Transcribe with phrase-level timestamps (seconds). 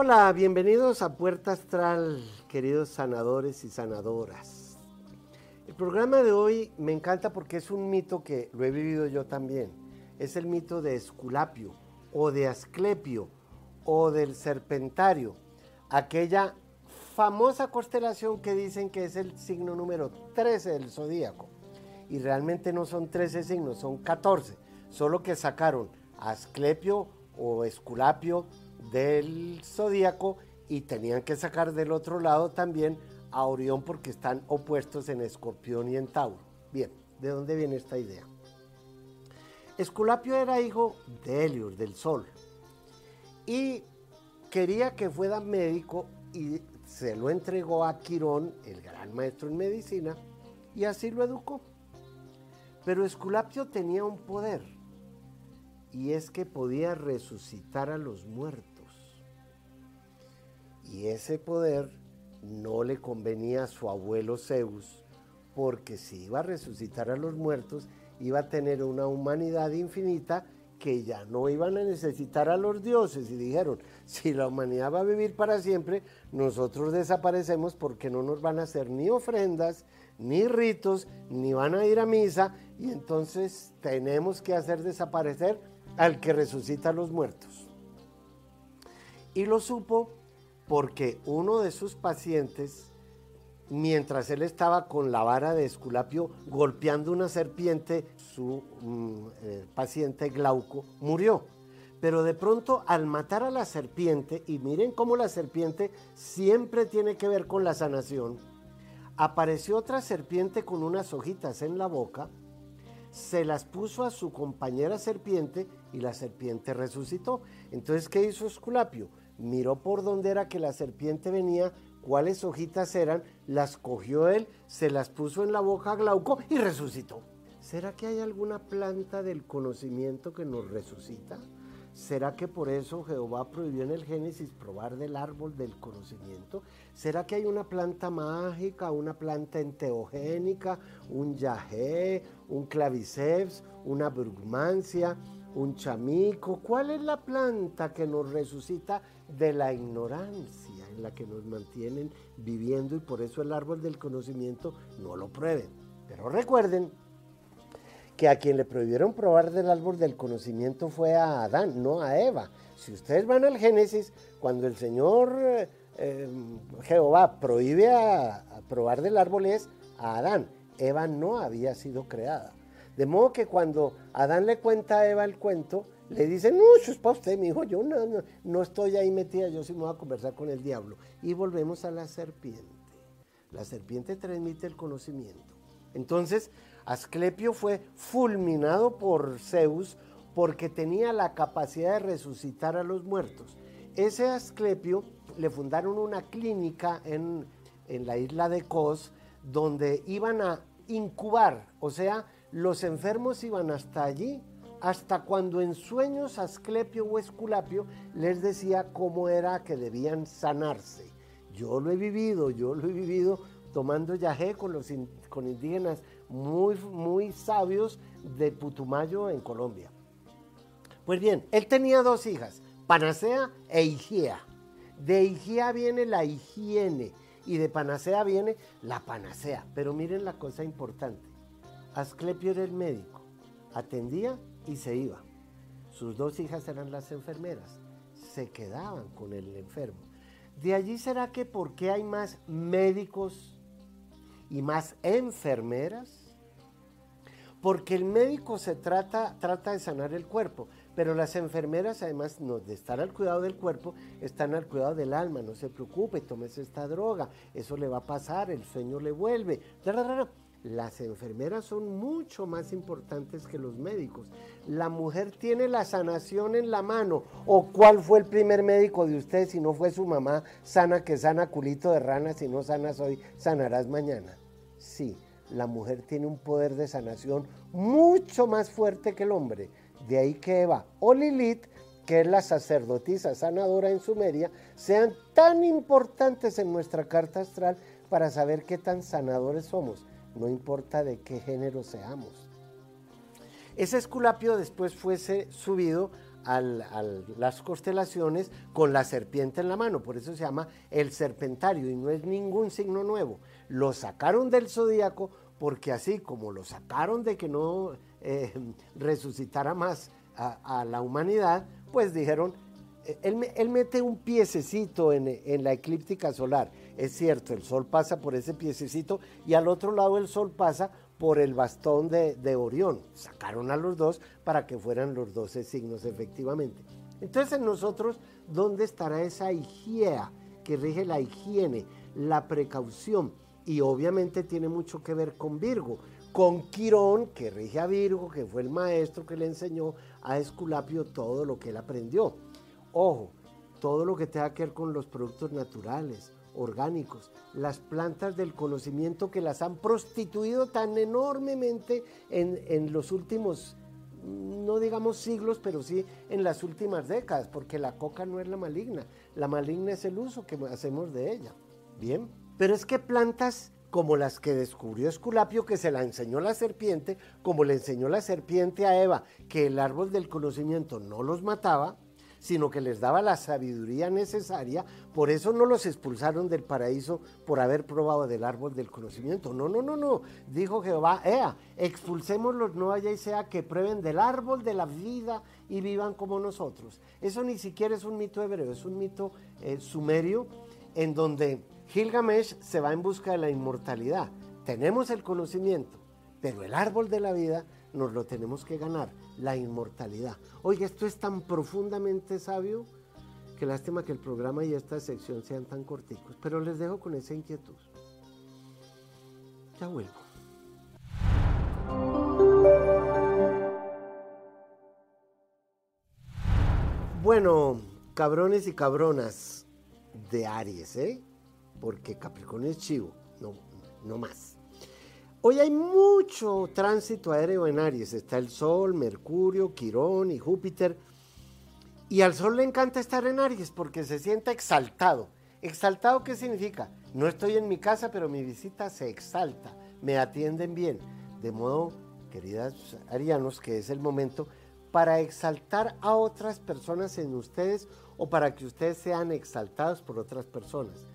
[0.00, 4.78] Hola, bienvenidos a Puerta Astral, queridos sanadores y sanadoras.
[5.66, 9.26] El programa de hoy me encanta porque es un mito que lo he vivido yo
[9.26, 9.72] también.
[10.20, 11.74] Es el mito de Esculapio
[12.12, 13.28] o de Asclepio
[13.84, 15.34] o del Serpentario,
[15.90, 16.54] aquella
[17.16, 21.48] famosa constelación que dicen que es el signo número 13 del zodíaco.
[22.08, 24.56] Y realmente no son 13 signos, son 14,
[24.90, 25.88] solo que sacaron
[26.20, 28.46] Asclepio o Esculapio
[28.90, 30.38] del zodíaco
[30.68, 32.98] y tenían que sacar del otro lado también
[33.30, 36.38] a Orión porque están opuestos en Escorpión y en Tauro.
[36.72, 38.24] Bien, ¿de dónde viene esta idea?
[39.76, 42.26] Esculapio era hijo de Helios, del Sol,
[43.46, 43.84] y
[44.50, 50.16] quería que fuera médico y se lo entregó a Quirón, el gran maestro en medicina,
[50.74, 51.60] y así lo educó.
[52.84, 54.62] Pero Esculapio tenía un poder,
[55.92, 58.67] y es que podía resucitar a los muertos.
[60.90, 61.90] Y ese poder
[62.42, 65.04] no le convenía a su abuelo Zeus,
[65.54, 67.88] porque si iba a resucitar a los muertos,
[68.20, 70.46] iba a tener una humanidad infinita
[70.78, 73.30] que ya no iban a necesitar a los dioses.
[73.30, 78.40] Y dijeron, si la humanidad va a vivir para siempre, nosotros desaparecemos porque no nos
[78.40, 79.84] van a hacer ni ofrendas,
[80.18, 85.60] ni ritos, ni van a ir a misa, y entonces tenemos que hacer desaparecer
[85.96, 87.68] al que resucita a los muertos.
[89.34, 90.17] Y lo supo
[90.68, 92.92] porque uno de sus pacientes,
[93.70, 100.28] mientras él estaba con la vara de Esculapio golpeando una serpiente, su mm, eh, paciente
[100.28, 101.44] Glauco murió.
[102.00, 107.16] Pero de pronto al matar a la serpiente, y miren cómo la serpiente siempre tiene
[107.16, 108.38] que ver con la sanación,
[109.16, 112.28] apareció otra serpiente con unas hojitas en la boca,
[113.10, 117.40] se las puso a su compañera serpiente y la serpiente resucitó.
[117.72, 119.08] Entonces, ¿qué hizo Esculapio?
[119.38, 121.72] Miró por dónde era que la serpiente venía,
[122.02, 126.58] cuáles hojitas eran, las cogió él, se las puso en la boca a Glauco y
[126.58, 127.22] resucitó.
[127.60, 131.38] ¿Será que hay alguna planta del conocimiento que nos resucita?
[131.92, 136.62] ¿Será que por eso Jehová prohibió en el Génesis probar del árbol del conocimiento?
[136.94, 140.78] ¿Será que hay una planta mágica, una planta enteogénica,
[141.10, 145.16] un yagé, un claviceps, una brugmancia,
[145.56, 146.60] un chamico?
[146.62, 149.02] ¿Cuál es la planta que nos resucita
[149.36, 153.98] de la ignorancia en la que nos mantienen viviendo y por eso el árbol del
[153.98, 155.68] conocimiento no lo prueben.
[156.08, 156.90] Pero recuerden
[158.16, 162.18] que a quien le prohibieron probar del árbol del conocimiento fue a Adán, no a
[162.18, 162.50] Eva.
[162.76, 165.36] Si ustedes van al Génesis, cuando el Señor
[165.98, 166.28] eh,
[166.82, 169.68] Jehová prohíbe a probar del árbol es
[169.98, 170.48] a Adán.
[170.78, 172.52] Eva no había sido creada.
[172.96, 176.90] De modo que cuando Adán le cuenta a Eva el cuento, le dicen, no, eso
[176.90, 179.90] es para usted, mi hijo, yo no, no, estoy ahí metida, yo sí me voy
[179.90, 180.96] a conversar con el diablo.
[181.22, 182.64] Y volvemos a la serpiente.
[183.50, 185.40] La serpiente transmite el conocimiento.
[185.94, 186.50] Entonces,
[186.86, 189.96] Asclepio fue fulminado por Zeus
[190.34, 193.56] porque tenía la capacidad de resucitar a los muertos.
[193.96, 195.02] Ese Asclepio
[195.36, 197.46] le fundaron una clínica en,
[197.88, 204.04] en la isla de Kos donde iban a incubar, o sea, los enfermos iban hasta
[204.04, 204.42] allí
[204.80, 211.12] hasta cuando en sueños Asclepio o Esculapio les decía cómo era que debían sanarse.
[211.52, 213.40] Yo lo he vivido, yo lo he vivido
[213.72, 214.92] tomando yagé con los
[215.28, 217.98] con indígenas muy, muy sabios
[218.36, 219.90] de Putumayo en Colombia.
[221.04, 224.40] Pues bien, él tenía dos hijas, Panacea e Higiea.
[224.98, 227.12] De Higiea viene la higiene
[227.46, 229.64] y de Panacea viene la panacea.
[229.74, 231.26] Pero miren la cosa importante.
[231.94, 233.22] Asclepio era el médico,
[233.74, 235.18] atendía y se iba.
[235.90, 237.80] Sus dos hijas eran las enfermeras,
[238.34, 239.98] se quedaban con el enfermo.
[240.62, 243.58] De allí será que por qué hay más médicos
[244.50, 246.36] y más enfermeras?
[247.62, 252.74] Porque el médico se trata, trata de sanar el cuerpo, pero las enfermeras además de
[252.74, 255.42] estar al cuidado del cuerpo, están al cuidado del alma.
[255.42, 259.60] No se preocupe, tómese esta droga, eso le va a pasar, el sueño le vuelve
[260.64, 264.28] las enfermeras son mucho más importantes que los médicos.
[264.66, 267.22] La mujer tiene la sanación en la mano.
[267.46, 271.16] ¿O cuál fue el primer médico de usted si no fue su mamá sana que
[271.16, 274.36] sana culito de rana, si no sanas hoy, sanarás mañana?
[274.78, 275.16] Sí,
[275.50, 279.70] la mujer tiene un poder de sanación mucho más fuerte que el hombre.
[280.08, 281.66] De ahí que Eva o Lilith,
[282.04, 287.76] que es la sacerdotisa sanadora en Sumeria, sean tan importantes en nuestra carta astral
[288.08, 290.06] para saber qué tan sanadores somos
[290.38, 292.48] no importa de qué género seamos.
[293.76, 296.10] Ese esculapio después fuese subido
[296.44, 301.90] a las constelaciones con la serpiente en la mano, por eso se llama el serpentario
[301.90, 303.38] y no es ningún signo nuevo.
[303.68, 307.92] Lo sacaron del zodíaco porque así como lo sacaron de que no
[308.22, 308.52] eh,
[308.96, 312.54] resucitara más a, la humanidad, pues dijeron,
[313.04, 316.70] eh, él, mete un piececito en, en, la eclíptica solar.
[316.98, 320.90] Es cierto, el sol pasa por ese piececito y al otro lado el sol pasa
[321.16, 323.00] por el bastón de, Orión.
[323.14, 326.82] Sacaron a los dos para que fueran los doce signos efectivamente.
[327.20, 328.18] Entonces en nosotros,
[328.48, 330.22] ¿dónde estará esa higiene
[330.64, 333.32] que rige la higiene, la precaución?
[333.64, 335.98] Y obviamente tiene mucho que ver con Virgo,
[336.32, 341.04] con Quirón, que rige a Virgo, que fue el maestro que le enseñó a Esculapio
[341.04, 342.34] todo lo que él aprendió.
[342.92, 343.30] Ojo,
[343.78, 349.30] todo lo que tenga que ver con los productos naturales, orgánicos, las plantas del conocimiento
[349.30, 353.76] que las han prostituido tan enormemente en, los últimos,
[354.24, 358.56] no digamos siglos, pero sí en las últimas décadas, porque la coca no es la
[358.56, 361.54] maligna, la maligna es el uso que hacemos de ella.
[362.00, 366.54] Bien, pero es que plantas como las que descubrió Esculapio, que se la enseñó la
[366.54, 371.42] serpiente, como le enseñó la serpiente a Eva, que el árbol del conocimiento no los
[371.42, 371.96] mataba,
[372.38, 377.60] sino que les daba la sabiduría necesaria, por eso no los expulsaron del paraíso por
[377.60, 379.52] haber probado del árbol del conocimiento.
[379.52, 380.22] No, no, no, no.
[380.46, 385.42] Dijo Jehová, ea, expulsémoslos, no haya y sea que prueben del árbol de la vida
[385.68, 387.00] y vivan como nosotros.
[387.20, 390.46] Eso ni siquiera es un mito hebreo, es un mito eh, sumerio
[390.94, 394.30] en donde Gilgamesh se va en busca de la inmortalidad.
[394.64, 395.98] Tenemos el conocimiento,
[396.40, 400.36] pero el árbol de la vida nos lo tenemos que ganar, la inmortalidad.
[400.62, 402.86] Oiga, esto es tan profundamente sabio
[403.58, 407.14] que lástima que el programa y esta sección sean tan corticos, pero les dejo con
[407.14, 407.74] esa inquietud.
[409.80, 410.10] Ya vuelvo.
[417.22, 417.80] Bueno,
[418.14, 419.66] cabrones y cabronas
[420.30, 421.22] de Aries, ¿eh?
[421.80, 423.54] Porque Capricornio es chivo, no,
[424.04, 424.57] no más.
[425.40, 428.12] Hoy hay mucho tránsito aéreo en Aries.
[428.12, 430.98] Está el Sol, Mercurio, Quirón y Júpiter.
[432.08, 435.28] Y al Sol le encanta estar en Aries porque se siente exaltado.
[435.62, 436.90] ¿Exaltado qué significa?
[437.14, 439.76] No estoy en mi casa, pero mi visita se exalta.
[440.02, 440.98] Me atienden bien.
[441.40, 441.92] De modo,
[442.32, 444.48] queridas arianos, que es el momento
[444.90, 450.46] para exaltar a otras personas en ustedes o para que ustedes sean exaltados por otras
[450.46, 451.06] personas.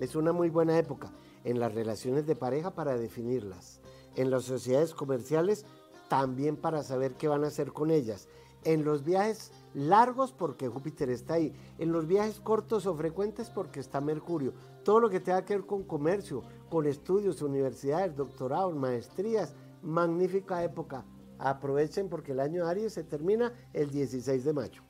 [0.00, 1.10] Es una muy buena época
[1.44, 3.80] en las relaciones de pareja para definirlas,
[4.16, 5.64] en las sociedades comerciales
[6.08, 8.28] también para saber qué van a hacer con ellas,
[8.64, 13.80] en los viajes largos porque Júpiter está ahí, en los viajes cortos o frecuentes porque
[13.80, 14.52] está Mercurio,
[14.84, 21.04] todo lo que tenga que ver con comercio, con estudios, universidades, doctorados, maestrías, magnífica época.
[21.38, 24.89] Aprovechen porque el año Aries se termina el 16 de mayo.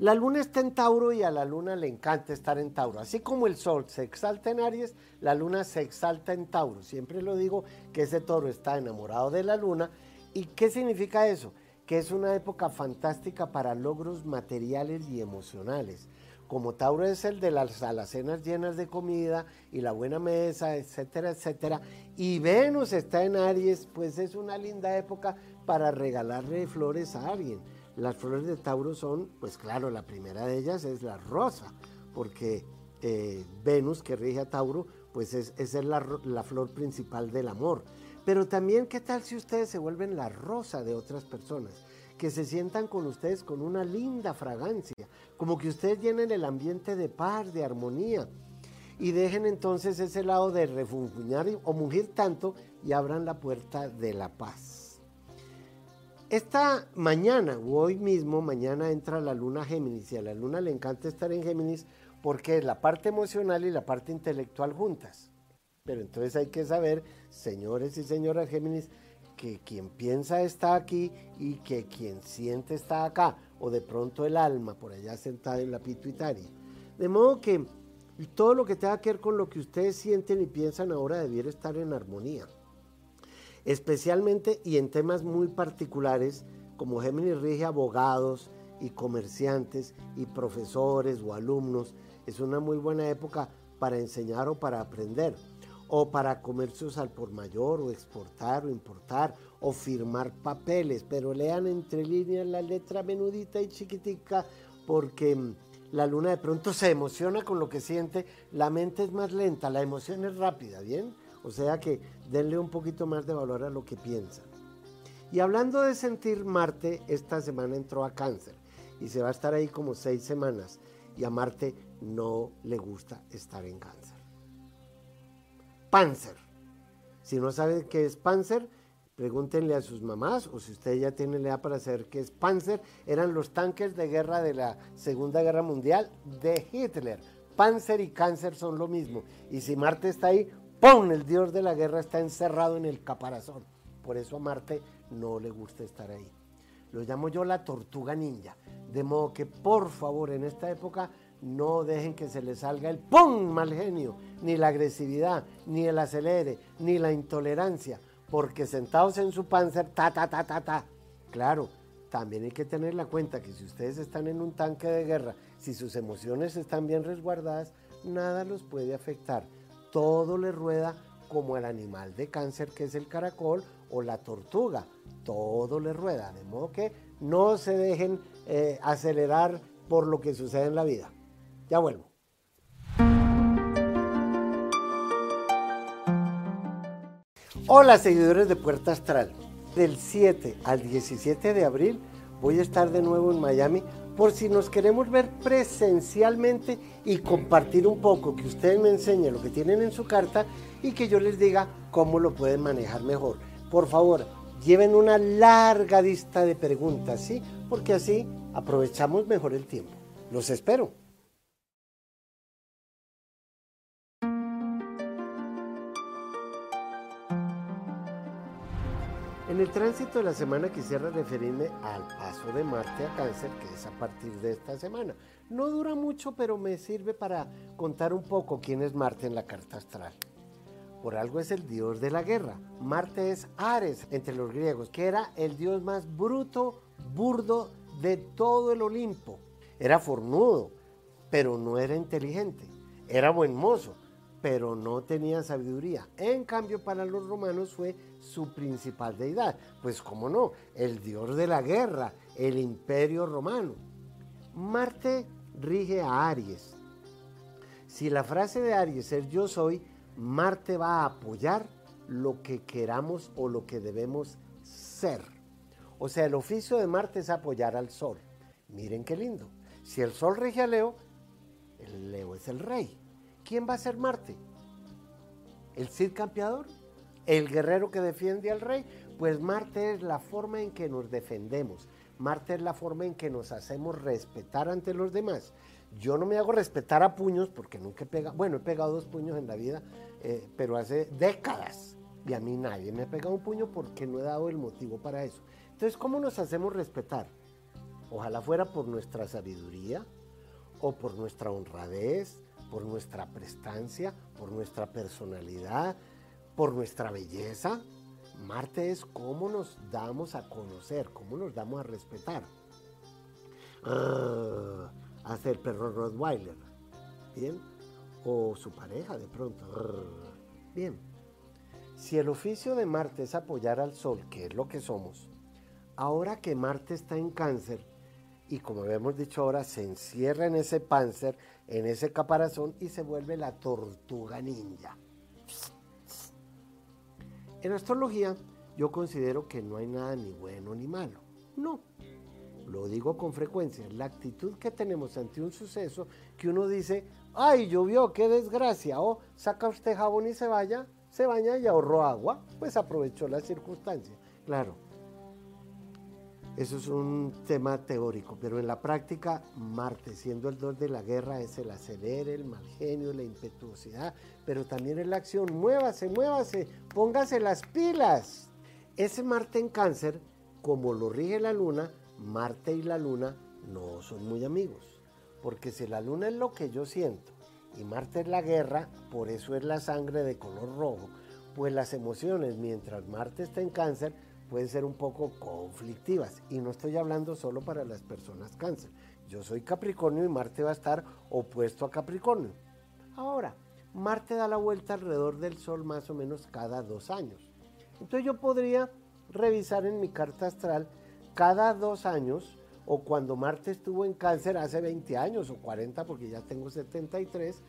[0.00, 2.98] La luna está en Tauro y a la luna le encanta estar en Tauro.
[2.98, 6.82] Así como el sol se exalta en Aries, la luna se exalta en Tauro.
[6.82, 7.62] Siempre lo digo
[7.92, 9.90] que ese toro está enamorado de la luna.
[10.32, 11.52] ¿Y qué significa eso?
[11.86, 16.08] Que es una época fantástica para logros materiales y emocionales.
[16.48, 21.30] Como Tauro es el de las alacenas llenas de comida y la buena mesa, etcétera,
[21.30, 21.80] etcétera.
[22.16, 27.60] Y Venus está en Aries, pues es una linda época para regalarle flores a alguien
[27.96, 31.72] las flores de Tauro son, pues claro, la primera de ellas es la rosa,
[32.12, 32.64] porque
[33.02, 37.84] eh, Venus, que rige a Tauro, pues es, es la, la, flor principal del amor.
[38.24, 41.72] Pero también, ¿qué tal si ustedes se vuelven la rosa de otras personas?
[42.18, 46.96] Que se sientan con ustedes con una linda fragancia, como que ustedes llenen el ambiente
[46.96, 48.28] de paz, de armonía,
[48.98, 54.14] y dejen entonces ese lado de refunfuñar o mugir tanto y abran la puerta de
[54.14, 54.73] la paz.
[56.34, 60.72] Esta mañana o hoy mismo, mañana entra la luna Géminis y a la luna le
[60.72, 61.86] encanta estar en Géminis
[62.24, 65.30] porque es la parte emocional y la parte intelectual juntas.
[65.84, 68.90] Pero entonces hay que saber, señores y señoras Géminis,
[69.36, 74.36] que quien piensa está aquí y que quien siente está acá, o de pronto el
[74.36, 76.50] alma por allá sentada en la pituitaria.
[76.98, 77.64] De modo que
[78.34, 81.48] todo lo que tenga que ver con lo que ustedes sienten y piensan ahora debiera
[81.48, 82.48] estar en armonía
[83.64, 86.44] especialmente y en temas muy particulares
[86.76, 91.94] como Géminis rige abogados y comerciantes y profesores o alumnos.
[92.26, 95.34] Es una muy buena época para enseñar o para aprender
[95.88, 101.66] o para comercios al por mayor o exportar o importar o firmar papeles, pero lean
[101.66, 104.44] entre líneas la letra menudita y chiquitica
[104.86, 105.54] porque mm,
[105.92, 109.70] la luna de pronto se emociona con lo que siente, la mente es más lenta,
[109.70, 111.14] la emoción es rápida, ¿bien?
[111.44, 114.46] O sea que denle un poquito más de valor a lo que piensan.
[115.30, 118.54] Y hablando de sentir, Marte esta semana entró a cáncer
[119.00, 120.80] y se va a estar ahí como seis semanas.
[121.16, 124.16] Y a Marte no le gusta estar en cáncer.
[125.90, 126.36] Panzer.
[127.22, 128.68] Si no saben qué es Panzer,
[129.14, 132.30] pregúntenle a sus mamás o si usted ya tiene la edad para saber qué es
[132.30, 132.80] Panzer.
[133.06, 136.10] Eran los tanques de guerra de la Segunda Guerra Mundial
[136.40, 137.20] de Hitler.
[137.54, 139.22] Panzer y cáncer son lo mismo.
[139.50, 140.50] Y si Marte está ahí,
[140.84, 141.10] ¡pum!
[141.12, 143.64] El dios de la guerra está encerrado en el caparazón.
[144.04, 146.30] Por eso a Marte no le gusta estar ahí.
[146.92, 148.54] Lo llamo yo la tortuga ninja.
[148.92, 151.08] De modo que por favor en esta época
[151.40, 153.44] no dejen que se les salga el ¡pum!
[153.46, 157.98] mal genio, ni la agresividad, ni el acelere, ni la intolerancia,
[158.30, 160.84] porque sentados en su panzer, ta, ta, ta, ta, ta.
[161.30, 161.70] Claro,
[162.10, 165.34] también hay que tener la cuenta que si ustedes están en un tanque de guerra,
[165.58, 167.72] si sus emociones están bien resguardadas,
[168.04, 169.46] nada los puede afectar.
[169.94, 170.96] Todo le rueda
[171.28, 174.88] como el animal de cáncer que es el caracol o la tortuga.
[175.22, 180.64] Todo le rueda, de modo que no se dejen eh, acelerar por lo que sucede
[180.66, 181.12] en la vida.
[181.70, 182.10] Ya vuelvo.
[187.68, 189.30] Hola seguidores de Puerta Astral.
[189.76, 192.00] Del 7 al 17 de abril
[192.40, 193.84] voy a estar de nuevo en Miami
[194.16, 199.42] por si nos queremos ver presencialmente y compartir un poco, que ustedes me enseñen lo
[199.42, 200.46] que tienen en su carta
[200.82, 203.38] y que yo les diga cómo lo pueden manejar mejor.
[203.70, 204.26] Por favor,
[204.64, 207.42] lleven una larga lista de preguntas, ¿sí?
[207.68, 209.92] Porque así aprovechamos mejor el tiempo.
[210.30, 211.03] Los espero.
[219.54, 223.72] En el tránsito de la semana quisiera referirme al paso de Marte a Cáncer, que
[223.72, 225.14] es a partir de esta semana.
[225.48, 227.46] No dura mucho, pero me sirve para
[227.76, 230.12] contar un poco quién es Marte en la carta astral.
[231.04, 232.58] Por algo es el dios de la guerra.
[232.80, 236.82] Marte es Ares entre los griegos, que era el dios más bruto,
[237.14, 237.70] burdo
[238.02, 239.38] de todo el Olimpo.
[239.78, 240.72] Era fornudo,
[241.30, 242.64] pero no era inteligente.
[243.06, 243.94] Era buen mozo,
[244.42, 246.08] pero no tenía sabiduría.
[246.16, 249.56] En cambio, para los romanos fue su principal deidad.
[249.82, 253.74] Pues cómo no, el dios de la guerra, el imperio romano.
[254.54, 255.26] Marte
[255.60, 256.76] rige a Aries.
[257.86, 259.82] Si la frase de Aries es yo soy,
[260.16, 261.66] Marte va a apoyar
[262.08, 265.22] lo que queramos o lo que debemos ser.
[265.98, 268.18] O sea, el oficio de Marte es apoyar al Sol.
[268.68, 269.48] Miren qué lindo.
[269.82, 270.96] Si el Sol rige a Leo,
[271.78, 272.98] el Leo es el rey.
[273.44, 274.36] ¿Quién va a ser Marte?
[275.76, 276.66] ¿El Cid campeador?
[277.26, 278.84] ¿El guerrero que defiende al rey?
[279.18, 281.88] Pues Marte es la forma en que nos defendemos.
[282.18, 285.52] Marte es la forma en que nos hacemos respetar ante los demás.
[285.98, 289.06] Yo no me hago respetar a puños porque nunca he pegado, bueno, he pegado dos
[289.06, 289.82] puños en la vida,
[290.22, 291.96] eh, pero hace décadas.
[292.26, 294.98] Y a mí nadie me ha pegado un puño porque no he dado el motivo
[294.98, 295.40] para eso.
[295.72, 297.26] Entonces, ¿cómo nos hacemos respetar?
[298.10, 300.04] Ojalá fuera por nuestra sabiduría
[300.80, 302.40] o por nuestra honradez,
[302.70, 305.96] por nuestra prestancia, por nuestra personalidad,
[306.56, 307.80] por nuestra belleza.
[308.46, 312.42] Marte es cómo nos damos a conocer, cómo nos damos a respetar.
[313.84, 314.90] Ah,
[315.24, 316.56] hace el perro Rottweiler,
[317.36, 317.60] ¿bien?
[318.24, 319.64] O su pareja de pronto,
[320.74, 320.98] bien.
[321.96, 325.28] Si el oficio de Marte es apoyar al Sol, que es lo que somos,
[325.96, 327.86] ahora que Marte está en cáncer,
[328.48, 331.36] y como hemos dicho ahora, se encierra en ese panzer,
[331.68, 334.96] en ese caparazón y se vuelve la tortuga ninja.
[337.64, 338.36] En astrología
[338.76, 341.20] yo considero que no hay nada ni bueno ni malo.
[341.56, 341.80] No.
[342.66, 346.06] Lo digo con frecuencia, la actitud que tenemos ante un suceso
[346.36, 351.26] que uno dice, ay, llovió, qué desgracia, o saca usted jabón y se vaya, se
[351.26, 354.14] baña y ahorró agua, pues aprovechó la circunstancia.
[354.44, 354.76] Claro,
[356.56, 361.02] eso es un tema teórico, pero en la práctica Marte, siendo el dos de la
[361.02, 364.14] guerra, es el acelere, el mal genio, la impetuosidad,
[364.46, 365.52] pero también es la acción.
[365.52, 368.50] Muévase, muévase, póngase las pilas.
[368.96, 370.20] Ese Marte en cáncer,
[370.62, 374.86] como lo rige la luna, Marte y la luna no son muy amigos.
[375.42, 377.32] Porque si la luna es lo que yo siento
[377.76, 381.08] y Marte es la guerra, por eso es la sangre de color rojo,
[381.56, 384.14] pues las emociones mientras Marte está en cáncer
[384.48, 386.42] pueden ser un poco conflictivas.
[386.50, 388.90] Y no estoy hablando solo para las personas cáncer.
[389.28, 392.52] Yo soy Capricornio y Marte va a estar opuesto a Capricornio.
[393.16, 393.54] Ahora,
[393.94, 397.48] Marte da la vuelta alrededor del Sol más o menos cada dos años.
[398.00, 398.90] Entonces yo podría
[399.30, 400.88] revisar en mi carta astral
[401.34, 406.28] cada dos años o cuando Marte estuvo en cáncer hace 20 años o 40 porque
[406.28, 407.62] ya tengo 73,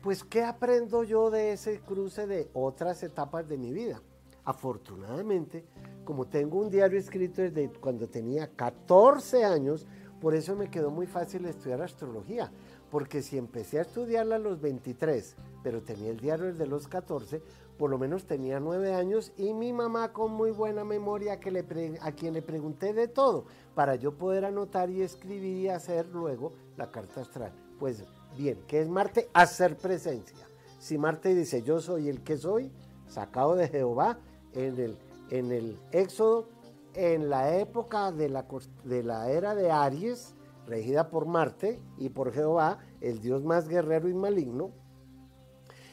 [0.00, 4.00] pues ¿qué aprendo yo de ese cruce de otras etapas de mi vida?
[4.44, 5.64] Afortunadamente,
[6.04, 9.86] como tengo un diario escrito desde cuando tenía 14 años,
[10.20, 12.50] por eso me quedó muy fácil estudiar astrología,
[12.90, 17.42] porque si empecé a estudiarla a los 23, pero tenía el diario desde los 14,
[17.78, 21.64] por lo menos tenía 9 años y mi mamá con muy buena memoria que le
[22.00, 26.52] a quien le pregunté de todo para yo poder anotar y escribir y hacer luego
[26.76, 27.52] la carta astral.
[27.78, 28.04] Pues
[28.36, 29.28] bien, ¿qué es Marte?
[29.32, 30.46] Hacer presencia.
[30.78, 32.70] Si Marte dice yo soy el que soy,
[33.08, 34.18] sacado de Jehová
[34.54, 34.98] en el,
[35.30, 36.48] en el Éxodo,
[36.94, 38.46] en la época de la,
[38.84, 40.34] de la era de Aries,
[40.66, 44.72] regida por Marte y por Jehová, el dios más guerrero y maligno.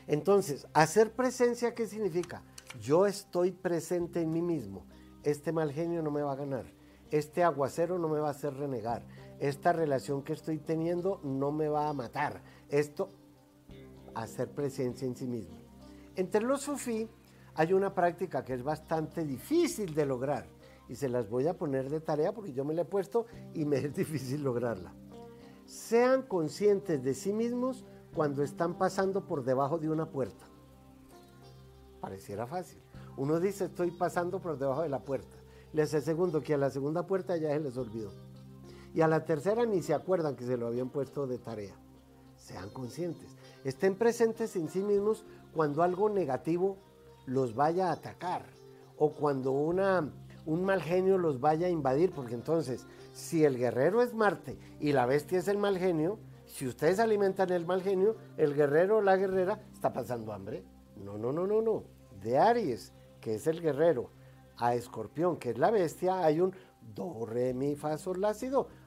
[0.07, 2.43] Entonces, hacer presencia, ¿qué significa?
[2.81, 4.85] Yo estoy presente en mí mismo.
[5.23, 6.65] Este mal genio no me va a ganar.
[7.11, 9.05] Este aguacero no me va a hacer renegar.
[9.39, 12.41] Esta relación que estoy teniendo no me va a matar.
[12.69, 13.09] Esto,
[14.15, 15.57] hacer presencia en sí mismo.
[16.15, 17.09] Entre los sufí
[17.55, 20.45] hay una práctica que es bastante difícil de lograr
[20.87, 23.65] y se las voy a poner de tarea porque yo me la he puesto y
[23.65, 24.93] me es difícil lograrla.
[25.65, 30.45] Sean conscientes de sí mismos cuando están pasando por debajo de una puerta.
[32.01, 32.81] Pareciera fácil.
[33.17, 35.37] Uno dice estoy pasando por debajo de la puerta.
[35.73, 38.11] Les segundo que a la segunda puerta ya se les olvidó.
[38.95, 41.75] Y a la tercera ni se acuerdan que se lo habían puesto de tarea.
[42.35, 43.35] Sean conscientes.
[43.63, 46.77] Estén presentes en sí mismos cuando algo negativo
[47.29, 48.45] los vaya a atacar
[48.97, 50.11] o cuando una
[50.45, 54.93] un mal genio los vaya a invadir, porque entonces, si el guerrero es Marte y
[54.93, 56.17] la bestia es el mal genio,
[56.47, 60.63] si ustedes alimentan el mal genio, el guerrero o la guerrera está pasando hambre.
[60.95, 61.83] No, no, no, no, no.
[62.19, 64.09] De Aries, que es el guerrero,
[64.57, 66.53] a Escorpión, que es la bestia, hay un
[66.95, 68.33] do, re, mi, fa, sol, la.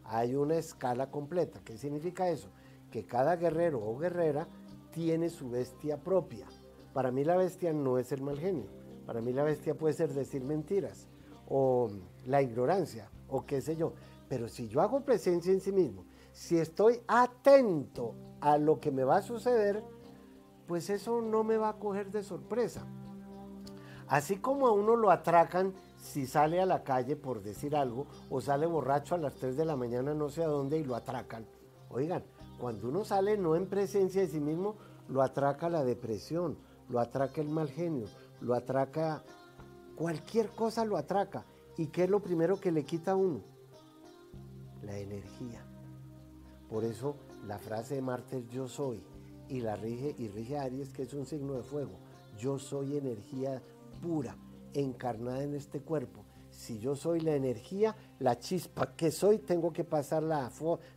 [0.04, 1.60] Hay una escala completa.
[1.64, 2.48] ¿Qué significa eso?
[2.90, 4.48] Que cada guerrero o guerrera
[4.90, 6.46] tiene su bestia propia.
[6.92, 8.66] Para mí la bestia no es el mal genio.
[9.06, 11.08] Para mí la bestia puede ser decir mentiras
[11.48, 11.90] o
[12.26, 13.94] la ignorancia o qué sé yo.
[14.28, 19.04] Pero si yo hago presencia en sí mismo, si estoy atento a lo que me
[19.04, 19.82] va a suceder,
[20.66, 22.86] pues eso no me va a coger de sorpresa.
[24.08, 28.40] Así como a uno lo atracan si sale a la calle por decir algo o
[28.40, 31.46] sale borracho a las 3 de la mañana no sé a dónde y lo atracan.
[31.88, 32.24] Oigan,
[32.58, 34.76] cuando uno sale no en presencia de sí mismo,
[35.08, 38.06] lo atraca la depresión, lo atraca el mal genio,
[38.40, 39.22] lo atraca
[39.96, 41.44] Cualquier cosa lo atraca.
[41.76, 43.40] ¿Y qué es lo primero que le quita a uno?
[44.82, 45.64] La energía.
[46.68, 47.16] Por eso
[47.46, 49.02] la frase de Marte yo soy.
[49.48, 51.92] Y la rige, y rige Aries, que es un signo de fuego.
[52.38, 53.62] Yo soy energía
[54.00, 54.36] pura,
[54.72, 56.24] encarnada en este cuerpo.
[56.50, 60.50] Si yo soy la energía, la chispa que soy, tengo que pasarla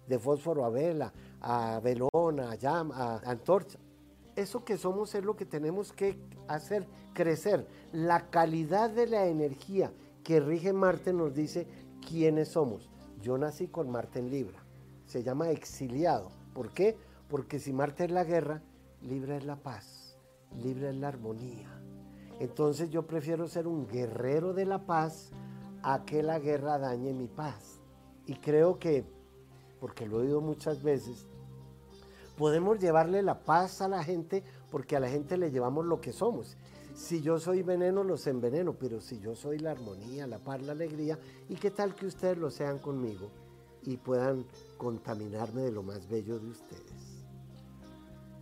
[0.08, 3.78] de fósforo a vela, a velona, a llama, a antorcha
[4.36, 7.68] eso que somos es lo que tenemos que hacer crecer.
[7.92, 9.92] La calidad de la energía
[10.24, 11.68] que rige Marte nos dice
[12.08, 12.90] quiénes somos.
[13.22, 14.64] Yo nací con Marte en Libra.
[15.06, 16.32] Se llama exiliado.
[16.54, 16.98] ¿Por qué?
[17.30, 18.62] Porque si Marte es la guerra,
[19.02, 20.18] Libra es la paz,
[20.62, 21.70] Libra es la armonía.
[22.40, 25.32] Entonces yo prefiero ser un guerrero de la paz
[25.84, 27.80] a que la guerra dañe mi paz.
[28.26, 29.06] Y creo que,
[29.80, 31.28] porque lo he oído muchas veces,
[32.38, 36.12] podemos llevarle la paz a la gente porque a la gente le llevamos lo que
[36.12, 36.58] somos.
[36.94, 40.72] Si yo soy veneno, los enveneno, pero si yo soy la armonía, la paz, la
[40.72, 41.20] alegría,
[41.50, 43.30] ¿y qué tal que ustedes lo sean conmigo
[43.84, 44.46] y puedan
[44.78, 47.26] contaminarme de lo más bello de ustedes?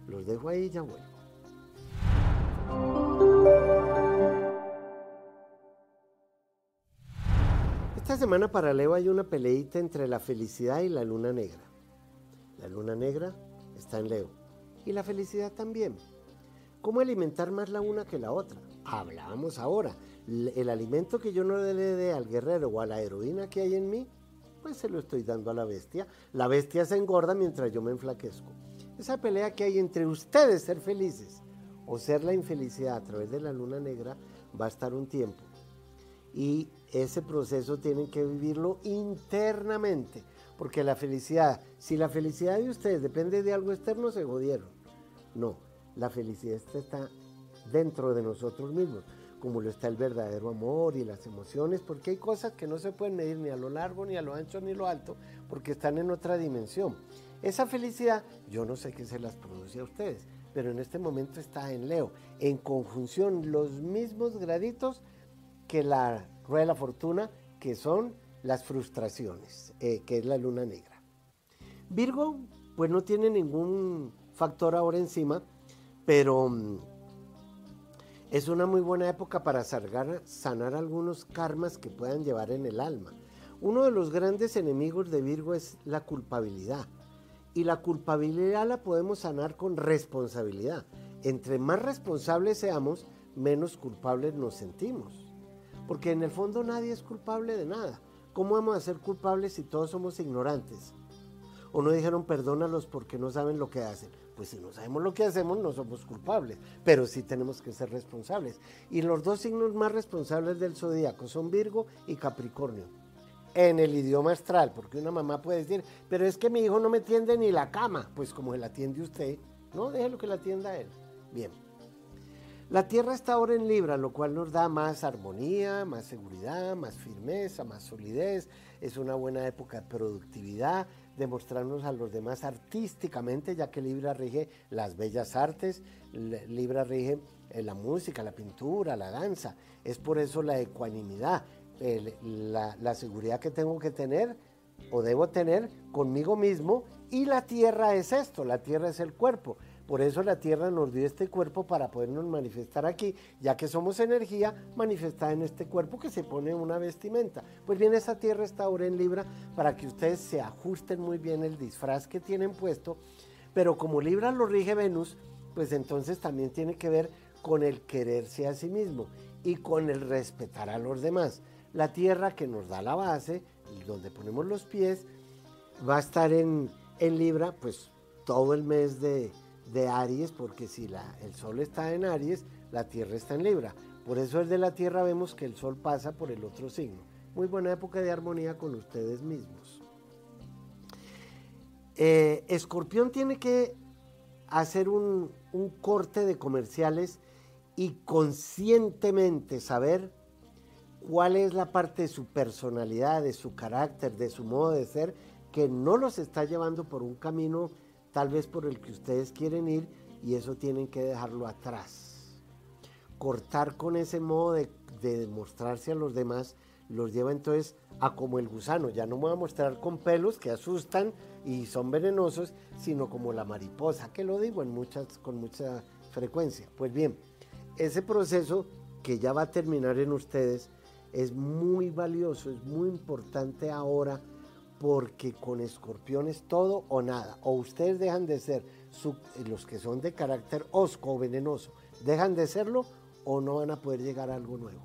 [0.07, 1.13] Los dejo ahí y ya vuelvo.
[7.97, 11.63] Esta semana para Leo hay una peleita entre la felicidad y la luna negra.
[12.59, 13.33] La luna negra
[13.77, 14.29] está en Leo.
[14.85, 15.95] Y la felicidad también.
[16.81, 18.59] ¿Cómo alimentar más la una que la otra?
[18.83, 19.95] Hablábamos ahora.
[20.27, 23.75] El alimento que yo no le dé al guerrero o a la heroína que hay
[23.75, 24.07] en mí,
[24.61, 26.07] pues se lo estoy dando a la bestia.
[26.33, 28.51] La bestia se engorda mientras yo me enflaquezco.
[28.97, 31.41] Esa pelea que hay entre ustedes ser felices
[31.85, 34.15] o ser la infelicidad a través de la luna negra
[34.59, 35.43] va a estar un tiempo.
[36.33, 40.23] Y ese proceso tienen que vivirlo internamente.
[40.63, 44.69] Porque la felicidad, si la felicidad de ustedes depende de algo externo, se jodieron.
[45.35, 45.57] No,
[45.97, 47.09] la felicidad está
[47.69, 49.03] dentro de nosotros mismos,
[49.41, 52.93] como lo está el verdadero amor y las emociones, porque hay cosas que no se
[52.93, 55.17] pueden medir ni a lo largo, ni a lo ancho, ni a lo alto,
[55.49, 56.95] porque están en otra dimensión.
[57.41, 61.41] Esa felicidad, yo no sé qué se las produce a ustedes, pero en este momento
[61.41, 65.01] está en Leo, en conjunción los mismos graditos
[65.67, 70.65] que la rueda de la fortuna, que son las frustraciones, eh, que es la luna
[70.65, 71.01] negra.
[71.89, 72.37] Virgo,
[72.75, 75.41] pues no tiene ningún factor ahora encima,
[76.05, 76.77] pero mm,
[78.31, 83.13] Es una muy buena época para sanar algunos karmas que puedan llevar en el alma.
[83.61, 86.87] Uno de los grandes enemigos de Virgo es la culpabilidad.
[87.53, 90.83] Y la culpabilidad la podemos sanar con responsabilidad.
[91.21, 95.13] Entre más responsables seamos, menos culpables nos sentimos.
[95.87, 98.01] Porque en el fondo nadie es culpable de nada.
[98.33, 100.93] ¿Cómo vamos a ser culpables si todos somos ignorantes?
[101.71, 104.09] O no dijeron perdónalos porque no saben lo que hacen.
[104.35, 107.91] Pues si no sabemos lo que hacemos, no somos culpables, pero sí tenemos que ser
[107.91, 108.59] responsables.
[108.89, 112.85] Y los dos signos más responsables del zodíaco son Virgo y Capricornio.
[113.53, 116.89] En el idioma astral, porque una mamá puede decir, pero es que mi hijo no
[116.89, 118.09] me tiende ni la cama.
[118.15, 119.37] Pues como la atiende usted,
[119.75, 120.87] no, déjelo que la atienda él.
[121.31, 121.62] Bien.
[122.69, 126.97] La Tierra está ahora en Libra, lo cual nos da más armonía, más seguridad, más
[126.97, 128.47] firmeza, más solidez.
[128.81, 134.13] Es una buena época de productividad, de mostrarnos a los demás artísticamente, ya que Libra
[134.13, 137.19] rige las bellas artes, Libra rige
[137.51, 139.55] eh, la música, la pintura, la danza.
[139.83, 141.43] Es por eso la ecuanimidad,
[142.23, 144.37] la, la seguridad que tengo que tener
[144.89, 146.85] o debo tener conmigo mismo.
[147.11, 149.57] Y la Tierra es esto, la Tierra es el cuerpo.
[149.87, 153.99] Por eso la tierra nos dio este cuerpo para podernos manifestar aquí, ya que somos
[153.99, 157.43] energía manifestada en este cuerpo que se pone una vestimenta.
[157.65, 161.43] Pues bien, esa tierra está ahora en Libra para que ustedes se ajusten muy bien
[161.43, 162.97] el disfraz que tienen puesto,
[163.53, 165.17] pero como Libra lo rige Venus,
[165.53, 167.09] pues entonces también tiene que ver
[167.41, 169.07] con el quererse a sí mismo
[169.43, 171.41] y con el respetar a los demás.
[171.73, 173.43] La tierra que nos da la base,
[173.85, 175.05] donde ponemos los pies,
[175.87, 177.91] va a estar en, en Libra, pues
[178.25, 179.31] todo el mes de,
[179.73, 183.73] de Aries, porque si la, el Sol está en Aries, la Tierra está en Libra.
[184.05, 187.01] Por eso es de la Tierra vemos que el Sol pasa por el otro signo.
[187.35, 189.81] Muy buena época de armonía con ustedes mismos.
[191.95, 193.75] Eh, Escorpión tiene que
[194.47, 197.19] hacer un, un corte de comerciales
[197.75, 200.11] y conscientemente saber
[201.09, 205.15] cuál es la parte de su personalidad, de su carácter, de su modo de ser,
[205.51, 207.71] que no los está llevando por un camino
[208.13, 209.87] tal vez por el que ustedes quieren ir
[210.23, 212.37] y eso tienen que dejarlo atrás.
[213.17, 214.69] Cortar con ese modo de,
[215.01, 216.55] demostrarse a los demás
[216.87, 220.37] los lleva entonces a como el gusano, ya no me voy a mostrar con pelos
[220.37, 225.37] que asustan y son venenosos, sino como la mariposa, que lo digo en muchas, con
[225.37, 226.67] mucha frecuencia.
[226.77, 227.17] Pues bien,
[227.77, 228.65] ese proceso
[229.01, 230.69] que ya va a terminar en ustedes
[231.11, 234.21] es muy valioso, es muy importante ahora
[234.83, 237.37] porque con escorpión es todo o nada.
[237.41, 238.65] O ustedes dejan de ser
[239.47, 241.71] los que son de carácter osco o venenoso,
[242.03, 242.85] dejan de serlo
[243.23, 244.81] o no van a poder llegar a algo nuevo.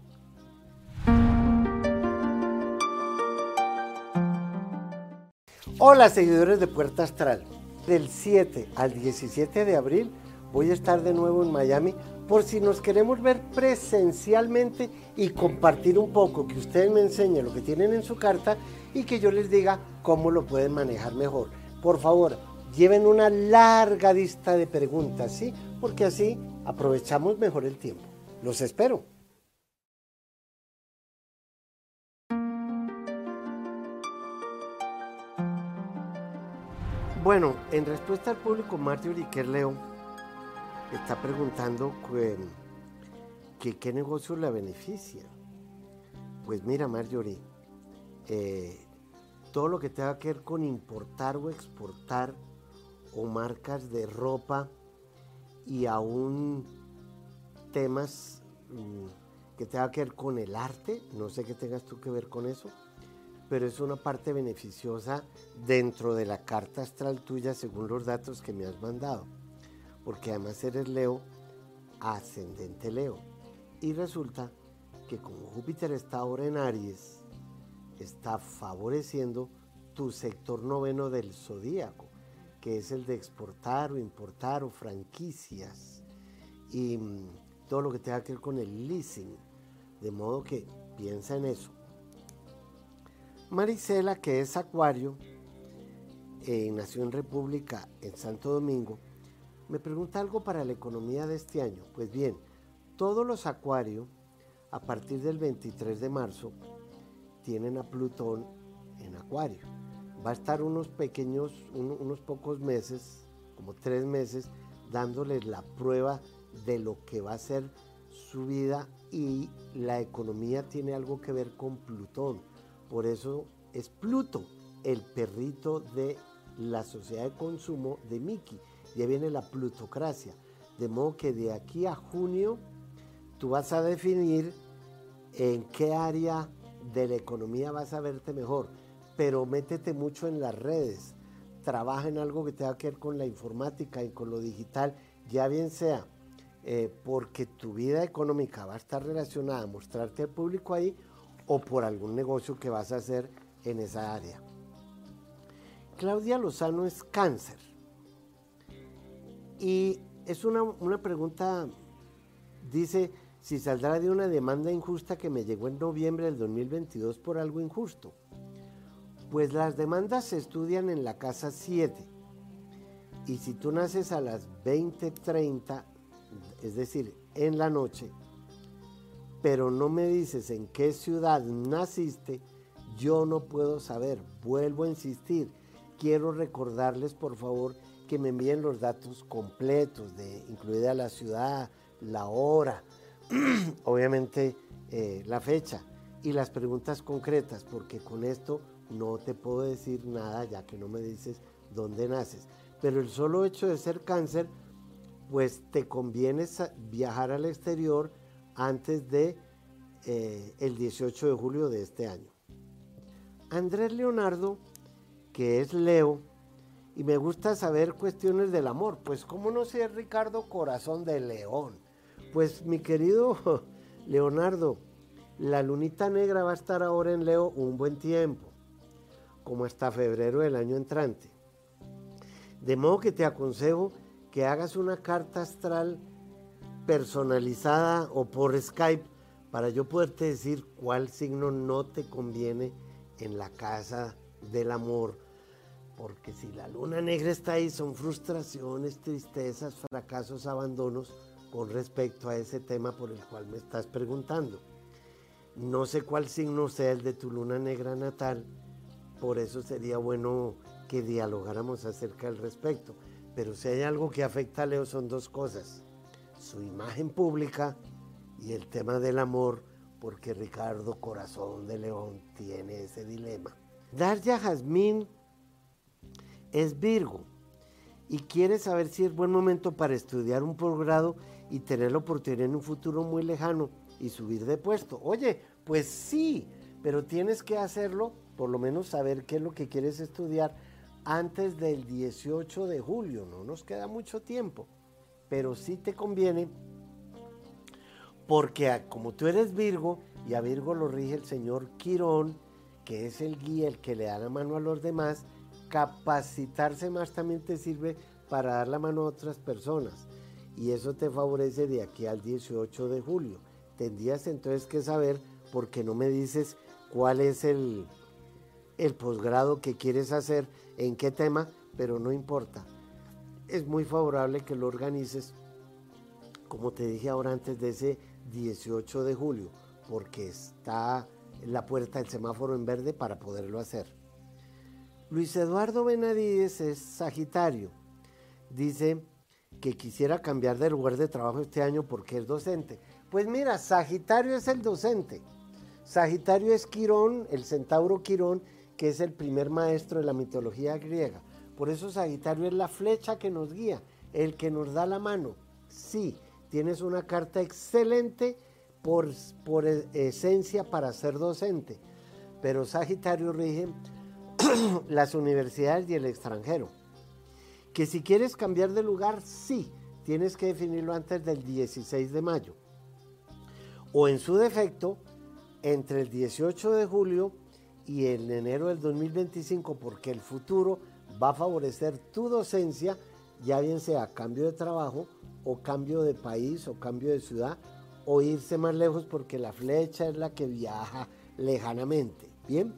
[5.81, 7.43] Hola seguidores de Puerta Astral.
[7.89, 10.13] Del 7 al 17 de abril
[10.53, 11.95] voy a estar de nuevo en Miami
[12.27, 17.55] por si nos queremos ver presencialmente y compartir un poco, que ustedes me enseñen lo
[17.55, 18.57] que tienen en su carta
[18.93, 21.49] y que yo les diga cómo lo pueden manejar mejor.
[21.83, 22.37] Por favor,
[22.77, 25.55] lleven una larga lista de preguntas, ¿sí?
[25.81, 28.05] Porque así aprovechamos mejor el tiempo.
[28.43, 29.05] Los espero.
[37.25, 39.75] Bueno, en respuesta al público, Marjorie Kerleo
[40.93, 41.93] está preguntando
[43.61, 45.23] que, qué negocio la beneficia.
[46.47, 47.39] Pues mira, Marjorie,
[48.29, 48.79] eh,
[49.53, 52.35] todo lo que tenga que ver con importar o exportar
[53.15, 54.69] o marcas de ropa
[55.67, 56.67] y aún
[57.73, 59.07] temas mm,
[59.57, 62.47] que tenga que ver con el arte, no sé qué tengas tú que ver con
[62.47, 62.71] eso,
[63.51, 65.25] pero es una parte beneficiosa
[65.67, 69.27] dentro de la carta astral tuya según los datos que me has mandado,
[70.09, 71.21] porque además eres Leo,
[72.01, 73.19] ascendente Leo,
[73.83, 74.51] y resulta
[75.07, 77.21] que como Júpiter está ahora en Aries,
[77.99, 79.51] está favoreciendo
[79.93, 82.07] tu sector noveno del zodíaco,
[82.59, 86.03] que es el de exportar o importar o franquicias
[86.71, 87.29] y mm,
[87.69, 89.37] todo lo que tenga que ver con el leasing.
[90.01, 90.67] De modo que
[90.97, 91.71] piensa en eso.
[93.51, 95.19] Marisela, que es acuario,
[96.47, 98.99] eh, nació en República en Santo Domingo,
[99.69, 101.85] me pregunta algo para la economía de este año.
[101.95, 102.37] Pues bien,
[102.97, 104.07] todos los acuarios,
[104.71, 106.53] a partir del 23 de marzo,
[107.43, 108.47] tienen a Plutón
[109.01, 109.67] en Acuario.
[110.25, 114.51] Va a estar unos pequeños, unos pocos meses, como tres meses,
[114.91, 116.21] dándoles la prueba
[116.67, 117.71] de lo que va a ser
[118.11, 122.41] su vida y la economía tiene algo que ver con Plutón.
[122.91, 124.43] Por eso es Pluto,
[124.83, 126.17] el perrito de
[126.59, 128.61] la sociedad de consumo de Mickey.
[128.97, 130.35] Ya viene la plutocracia.
[130.79, 132.59] De modo que de aquí a junio
[133.39, 134.53] tú vas a definir
[135.35, 136.49] en qué área
[136.93, 138.69] de la economía vas a verte mejor,
[139.17, 141.15] pero métete mucho en las redes,
[141.65, 144.95] trabaja en algo que tenga que ver con la informática y con lo digital,
[145.31, 146.07] ya bien sea
[146.71, 150.95] eh, porque tu vida económica va a estar relacionada a mostrarte al público ahí
[151.47, 153.31] o por algún negocio que vas a hacer
[153.65, 154.39] en esa área.
[155.97, 157.57] Claudia Lozano es cáncer.
[159.59, 161.69] Y es una, una pregunta,
[162.71, 167.39] dice, si saldrá de una demanda injusta que me llegó en noviembre del 2022 por
[167.39, 168.13] algo injusto.
[169.31, 171.95] Pues las demandas se estudian en la casa 7.
[173.27, 175.85] Y si tú naces a las 20:30,
[176.63, 178.11] es decir, en la noche,
[179.43, 182.41] pero no me dices en qué ciudad naciste,
[182.99, 184.19] yo no puedo saber.
[184.43, 185.51] Vuelvo a insistir.
[185.99, 187.75] Quiero recordarles, por favor,
[188.09, 192.83] que me envíen los datos completos, de incluida la ciudad, la hora,
[193.85, 194.57] obviamente
[194.91, 195.83] eh, la fecha
[196.25, 200.89] y las preguntas concretas, porque con esto no te puedo decir nada ya que no
[200.89, 201.41] me dices
[201.75, 202.49] dónde naces.
[202.81, 204.49] Pero el solo hecho de ser cáncer,
[205.31, 206.47] pues te conviene
[206.91, 208.11] viajar al exterior
[208.55, 209.37] antes de
[210.07, 212.33] eh, el 18 de julio de este año.
[213.51, 214.59] Andrés Leonardo,
[215.33, 216.21] que es Leo,
[216.99, 221.79] y me gusta saber cuestiones del amor, pues cómo no sé Ricardo Corazón de León.
[222.33, 223.63] Pues mi querido
[224.09, 224.79] Leonardo,
[225.39, 228.49] la lunita negra va a estar ahora en Leo un buen tiempo,
[229.45, 231.31] como hasta febrero del año entrante.
[232.63, 233.93] De modo que te aconsejo
[234.33, 236.01] que hagas una carta astral
[236.85, 239.05] personalizada o por Skype
[239.53, 242.73] para yo poderte decir cuál signo no te conviene
[243.21, 244.17] en la casa
[244.51, 245.28] del amor.
[245.99, 251.13] Porque si la luna negra está ahí, son frustraciones, tristezas, fracasos, abandonos
[251.51, 254.61] con respecto a ese tema por el cual me estás preguntando.
[255.57, 258.45] No sé cuál signo sea el de tu luna negra natal,
[259.21, 260.55] por eso sería bueno
[260.87, 262.95] que dialogáramos acerca del respecto.
[263.35, 265.83] Pero si hay algo que afecta a Leo son dos cosas,
[266.39, 267.77] su imagen pública
[268.39, 269.65] y el tema del amor,
[270.01, 273.57] porque Ricardo Corazón de León tiene ese dilema.
[273.91, 275.09] Darja Jazmín
[276.53, 277.21] es Virgo
[278.09, 281.17] y quiere saber si es buen momento para estudiar un posgrado
[281.51, 285.01] y tener la oportunidad en un futuro muy lejano y subir de puesto.
[285.03, 286.49] Oye, pues sí,
[286.83, 290.55] pero tienes que hacerlo, por lo menos saber qué es lo que quieres estudiar
[291.05, 293.27] antes del 18 de julio.
[293.27, 294.67] No nos queda mucho tiempo,
[295.29, 296.49] pero sí te conviene
[298.29, 302.37] porque como tú eres Virgo y a Virgo lo rige el señor Quirón,
[302.85, 305.25] que es el guía, el que le da la mano a los demás,
[305.69, 307.97] capacitarse más también te sirve
[308.29, 310.09] para dar la mano a otras personas
[310.59, 313.39] y eso te favorece de aquí al 18 de julio.
[313.77, 315.21] Tendrías entonces que saber,
[315.53, 316.57] porque no me dices
[316.93, 317.87] cuál es el,
[318.77, 322.65] el posgrado que quieres hacer, en qué tema, pero no importa.
[323.47, 325.33] Es muy favorable que lo organices,
[326.49, 327.99] como te dije ahora antes de ese
[328.33, 329.51] 18 de julio,
[329.89, 331.07] porque está
[331.47, 333.98] la puerta del semáforo en verde para poderlo hacer.
[335.11, 337.71] Luis Eduardo Benavides es Sagitario.
[338.51, 339.03] Dice,
[339.61, 342.79] que quisiera cambiar de lugar de trabajo este año porque es docente.
[343.11, 345.23] Pues mira, Sagitario es el docente.
[345.83, 348.43] Sagitario es Quirón, el centauro Quirón,
[348.77, 351.23] que es el primer maestro de la mitología griega.
[351.57, 355.35] Por eso Sagitario es la flecha que nos guía, el que nos da la mano.
[355.69, 356.17] Sí,
[356.51, 358.37] tienes una carta excelente
[358.83, 359.09] por,
[359.45, 361.81] por esencia para ser docente,
[362.41, 363.69] pero Sagitario rige
[364.89, 366.69] las universidades y el extranjero.
[367.73, 369.71] Que si quieres cambiar de lugar, sí,
[370.05, 372.55] tienes que definirlo antes del 16 de mayo.
[373.93, 374.99] O en su defecto,
[375.63, 377.33] entre el 18 de julio
[377.87, 380.79] y el enero del 2025, porque el futuro
[381.23, 382.99] va a favorecer tu docencia,
[383.45, 385.07] ya bien sea cambio de trabajo
[385.45, 387.57] o cambio de país o cambio de ciudad
[388.05, 392.27] o irse más lejos porque la flecha es la que viaja lejanamente.
[392.49, 392.73] Bien,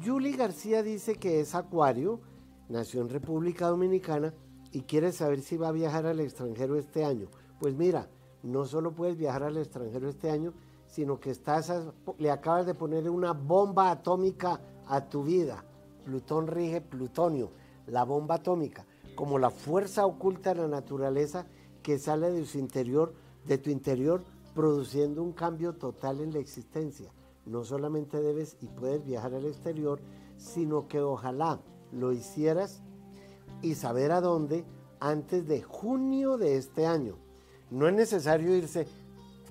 [0.00, 2.20] Julie García dice que es acuario,
[2.68, 4.32] nació en República Dominicana
[4.72, 7.28] y quiere saber si va a viajar al extranjero este año.
[7.60, 8.08] Pues mira,
[8.42, 10.54] no solo puedes viajar al extranjero este año,
[10.86, 11.70] sino que estás
[12.18, 15.62] le acabas de poner una bomba atómica a tu vida.
[16.06, 17.50] Plutón rige plutonio,
[17.86, 21.46] la bomba atómica, como la fuerza oculta de la naturaleza
[21.82, 23.12] que sale de su interior,
[23.46, 24.24] de tu interior,
[24.54, 27.12] produciendo un cambio total en la existencia.
[27.46, 30.00] No solamente debes y puedes viajar al exterior,
[30.36, 31.60] sino que ojalá
[31.92, 32.82] lo hicieras
[33.60, 34.64] y saber a dónde
[35.00, 37.16] antes de junio de este año.
[37.70, 38.86] No es necesario irse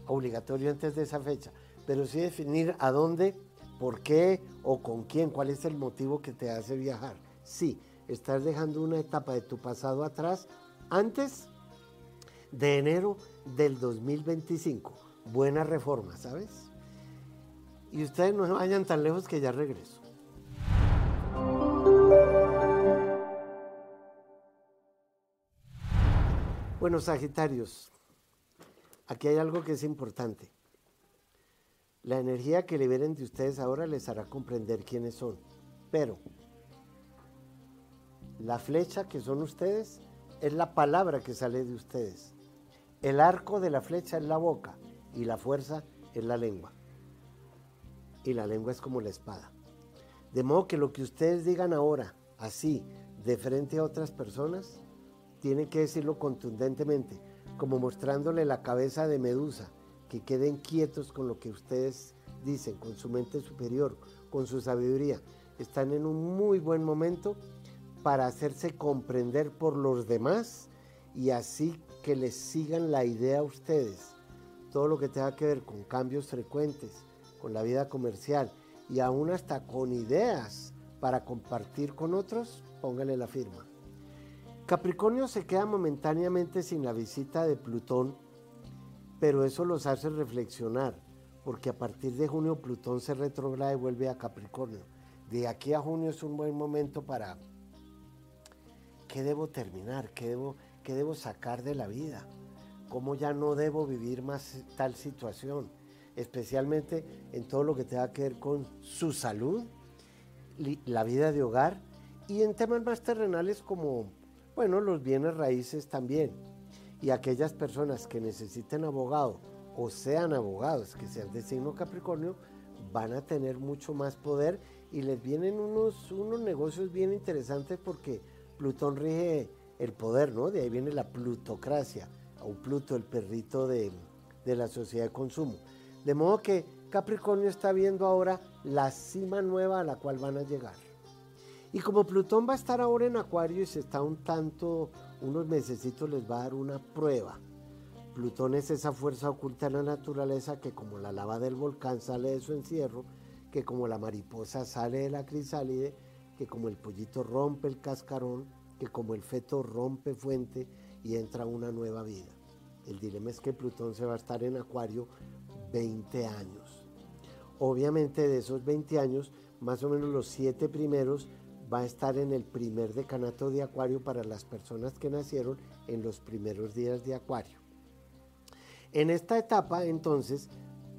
[0.08, 1.52] obligatorio antes de esa fecha,
[1.86, 3.36] pero sí definir a dónde,
[3.80, 7.16] por qué o con quién, cuál es el motivo que te hace viajar.
[7.44, 10.48] Sí, estás dejando una etapa de tu pasado atrás
[10.90, 11.48] antes
[12.52, 13.18] de enero
[13.58, 14.94] del 2025.
[15.26, 16.71] Buena reforma, ¿sabes?
[17.92, 20.02] Y ustedes no vayan tan lejos que ya regreso.
[26.80, 27.92] Bueno, Sagitarios,
[29.08, 30.52] aquí hay algo que es importante.
[32.04, 35.38] La energía que liberen de ustedes ahora les hará comprender quiénes son.
[35.92, 36.18] Pero
[38.40, 40.02] la flecha que son ustedes
[40.42, 42.34] es la palabra que sale de ustedes.
[43.04, 44.76] El arco de la flecha es la boca
[45.14, 45.84] y la fuerza
[46.16, 46.74] es la lengua.
[48.24, 49.52] Y la lengua es como la espada.
[50.34, 52.84] De modo que lo que ustedes digan ahora, así,
[53.24, 54.82] de frente a otras personas,
[55.40, 57.20] tienen que decirlo contundentemente,
[57.58, 59.72] como mostrándole la cabeza de Medusa,
[60.08, 63.98] que queden quietos con lo que ustedes dicen, con su mente superior,
[64.30, 65.22] con su sabiduría.
[65.58, 67.36] Están en un muy buen momento
[68.04, 70.70] para hacerse comprender por los demás
[71.16, 74.14] y así que les sigan la idea a ustedes.
[74.72, 77.06] Todo lo que tenga que ver con cambios frecuentes,
[77.42, 78.52] con la vida comercial
[78.90, 83.66] y aún hasta con ideas para compartir con otros, póngale la firma.
[84.68, 88.16] Capricornio se queda momentáneamente sin la visita de Plutón,
[89.20, 90.96] pero eso los hace reflexionar,
[91.44, 94.86] porque a partir de junio Plutón se retrograda y vuelve a Capricornio.
[95.30, 97.38] De aquí a junio es un buen momento para
[99.08, 102.26] qué debo terminar, qué debo, qué debo sacar de la vida,
[102.90, 105.70] cómo ya no debo vivir más tal situación,
[106.16, 109.64] especialmente en todo lo que tenga que ver con su salud,
[110.86, 111.82] la vida de hogar
[112.28, 114.12] y en temas más terrenales como
[114.56, 116.32] bueno, los bienes raíces también.
[117.02, 119.40] Y aquellas personas que necesiten abogado
[119.76, 122.36] o sean abogados que sean de signo Capricornio,
[122.92, 124.60] van a tener mucho más poder
[124.92, 128.22] y les vienen unos, unos negocios bien interesantes porque
[128.58, 130.52] Plutón rige el poder, ¿no?
[130.52, 132.08] De ahí viene la plutocracia,
[132.44, 133.92] o Pluto, el perrito de,
[134.46, 135.56] de la sociedad de consumo.
[136.06, 140.44] De modo que Capricornio está viendo ahora la cima nueva a la cual van a
[140.44, 140.76] llegar.
[141.74, 144.90] Y como Plutón va a estar ahora en Acuario y se está un tanto,
[145.22, 147.40] unos mesecitos les va a dar una prueba.
[148.14, 152.32] Plutón es esa fuerza oculta en la naturaleza que como la lava del volcán sale
[152.32, 153.06] de su encierro,
[153.52, 155.96] que como la mariposa sale de la crisálide,
[156.38, 160.68] que como el pollito rompe el cascarón, que como el feto rompe fuente
[161.04, 162.34] y entra una nueva vida.
[162.86, 165.08] El dilema es que Plutón se va a estar en Acuario
[165.72, 166.84] 20 años.
[167.60, 171.30] Obviamente de esos 20 años, más o menos los 7 primeros
[171.72, 175.58] va a estar en el primer decanato de Acuario para las personas que nacieron
[175.88, 177.60] en los primeros días de Acuario.
[178.92, 180.50] En esta etapa, entonces,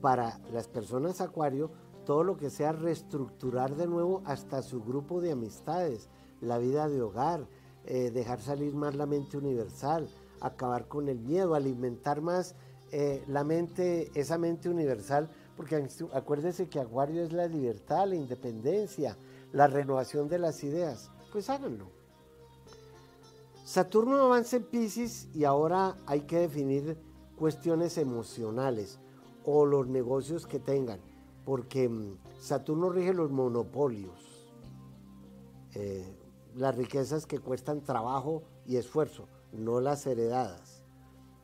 [0.00, 1.70] para las personas Acuario,
[2.06, 6.08] todo lo que sea reestructurar de nuevo hasta su grupo de amistades,
[6.40, 7.46] la vida de hogar,
[7.84, 10.08] eh, dejar salir más la mente universal,
[10.40, 12.54] acabar con el miedo, alimentar más
[12.94, 19.16] eh, la mente, esa mente universal, porque acuérdense que Acuario es la libertad, la independencia,
[19.50, 21.86] la renovación de las ideas, pues háganlo.
[23.64, 26.98] Saturno avanza en Pisces y ahora hay que definir
[27.36, 28.98] cuestiones emocionales
[29.46, 31.00] o los negocios que tengan,
[31.46, 34.50] porque mm, Saturno rige los monopolios,
[35.74, 36.04] eh,
[36.54, 40.82] las riquezas que cuestan trabajo y esfuerzo, no las heredadas.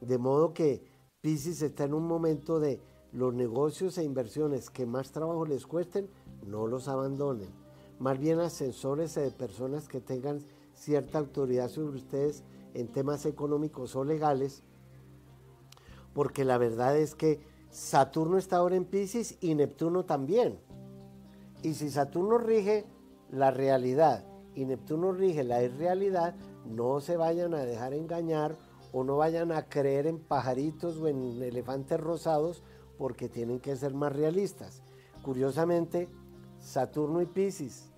[0.03, 2.81] De modo que Pisces está en un momento de
[3.13, 6.09] los negocios e inversiones que más trabajo les cuesten,
[6.47, 10.41] no los abandonen más bien ascensores de personas que tengan
[10.75, 14.63] cierta autoridad sobre ustedes en temas económicos o legales,
[16.15, 20.59] porque la verdad es que Saturno está ahora en Pisces y Neptuno también.
[21.63, 22.87] Y si Saturno rige
[23.31, 28.57] la realidad y Neptuno rige la irrealidad, no se vayan a dejar engañar
[28.93, 32.63] o no vayan a creer en pajaritos o en elefantes rosados
[32.97, 34.83] porque tienen que ser más realistas.
[35.23, 36.09] Curiosamente,
[36.61, 37.91] Saturno y Pisces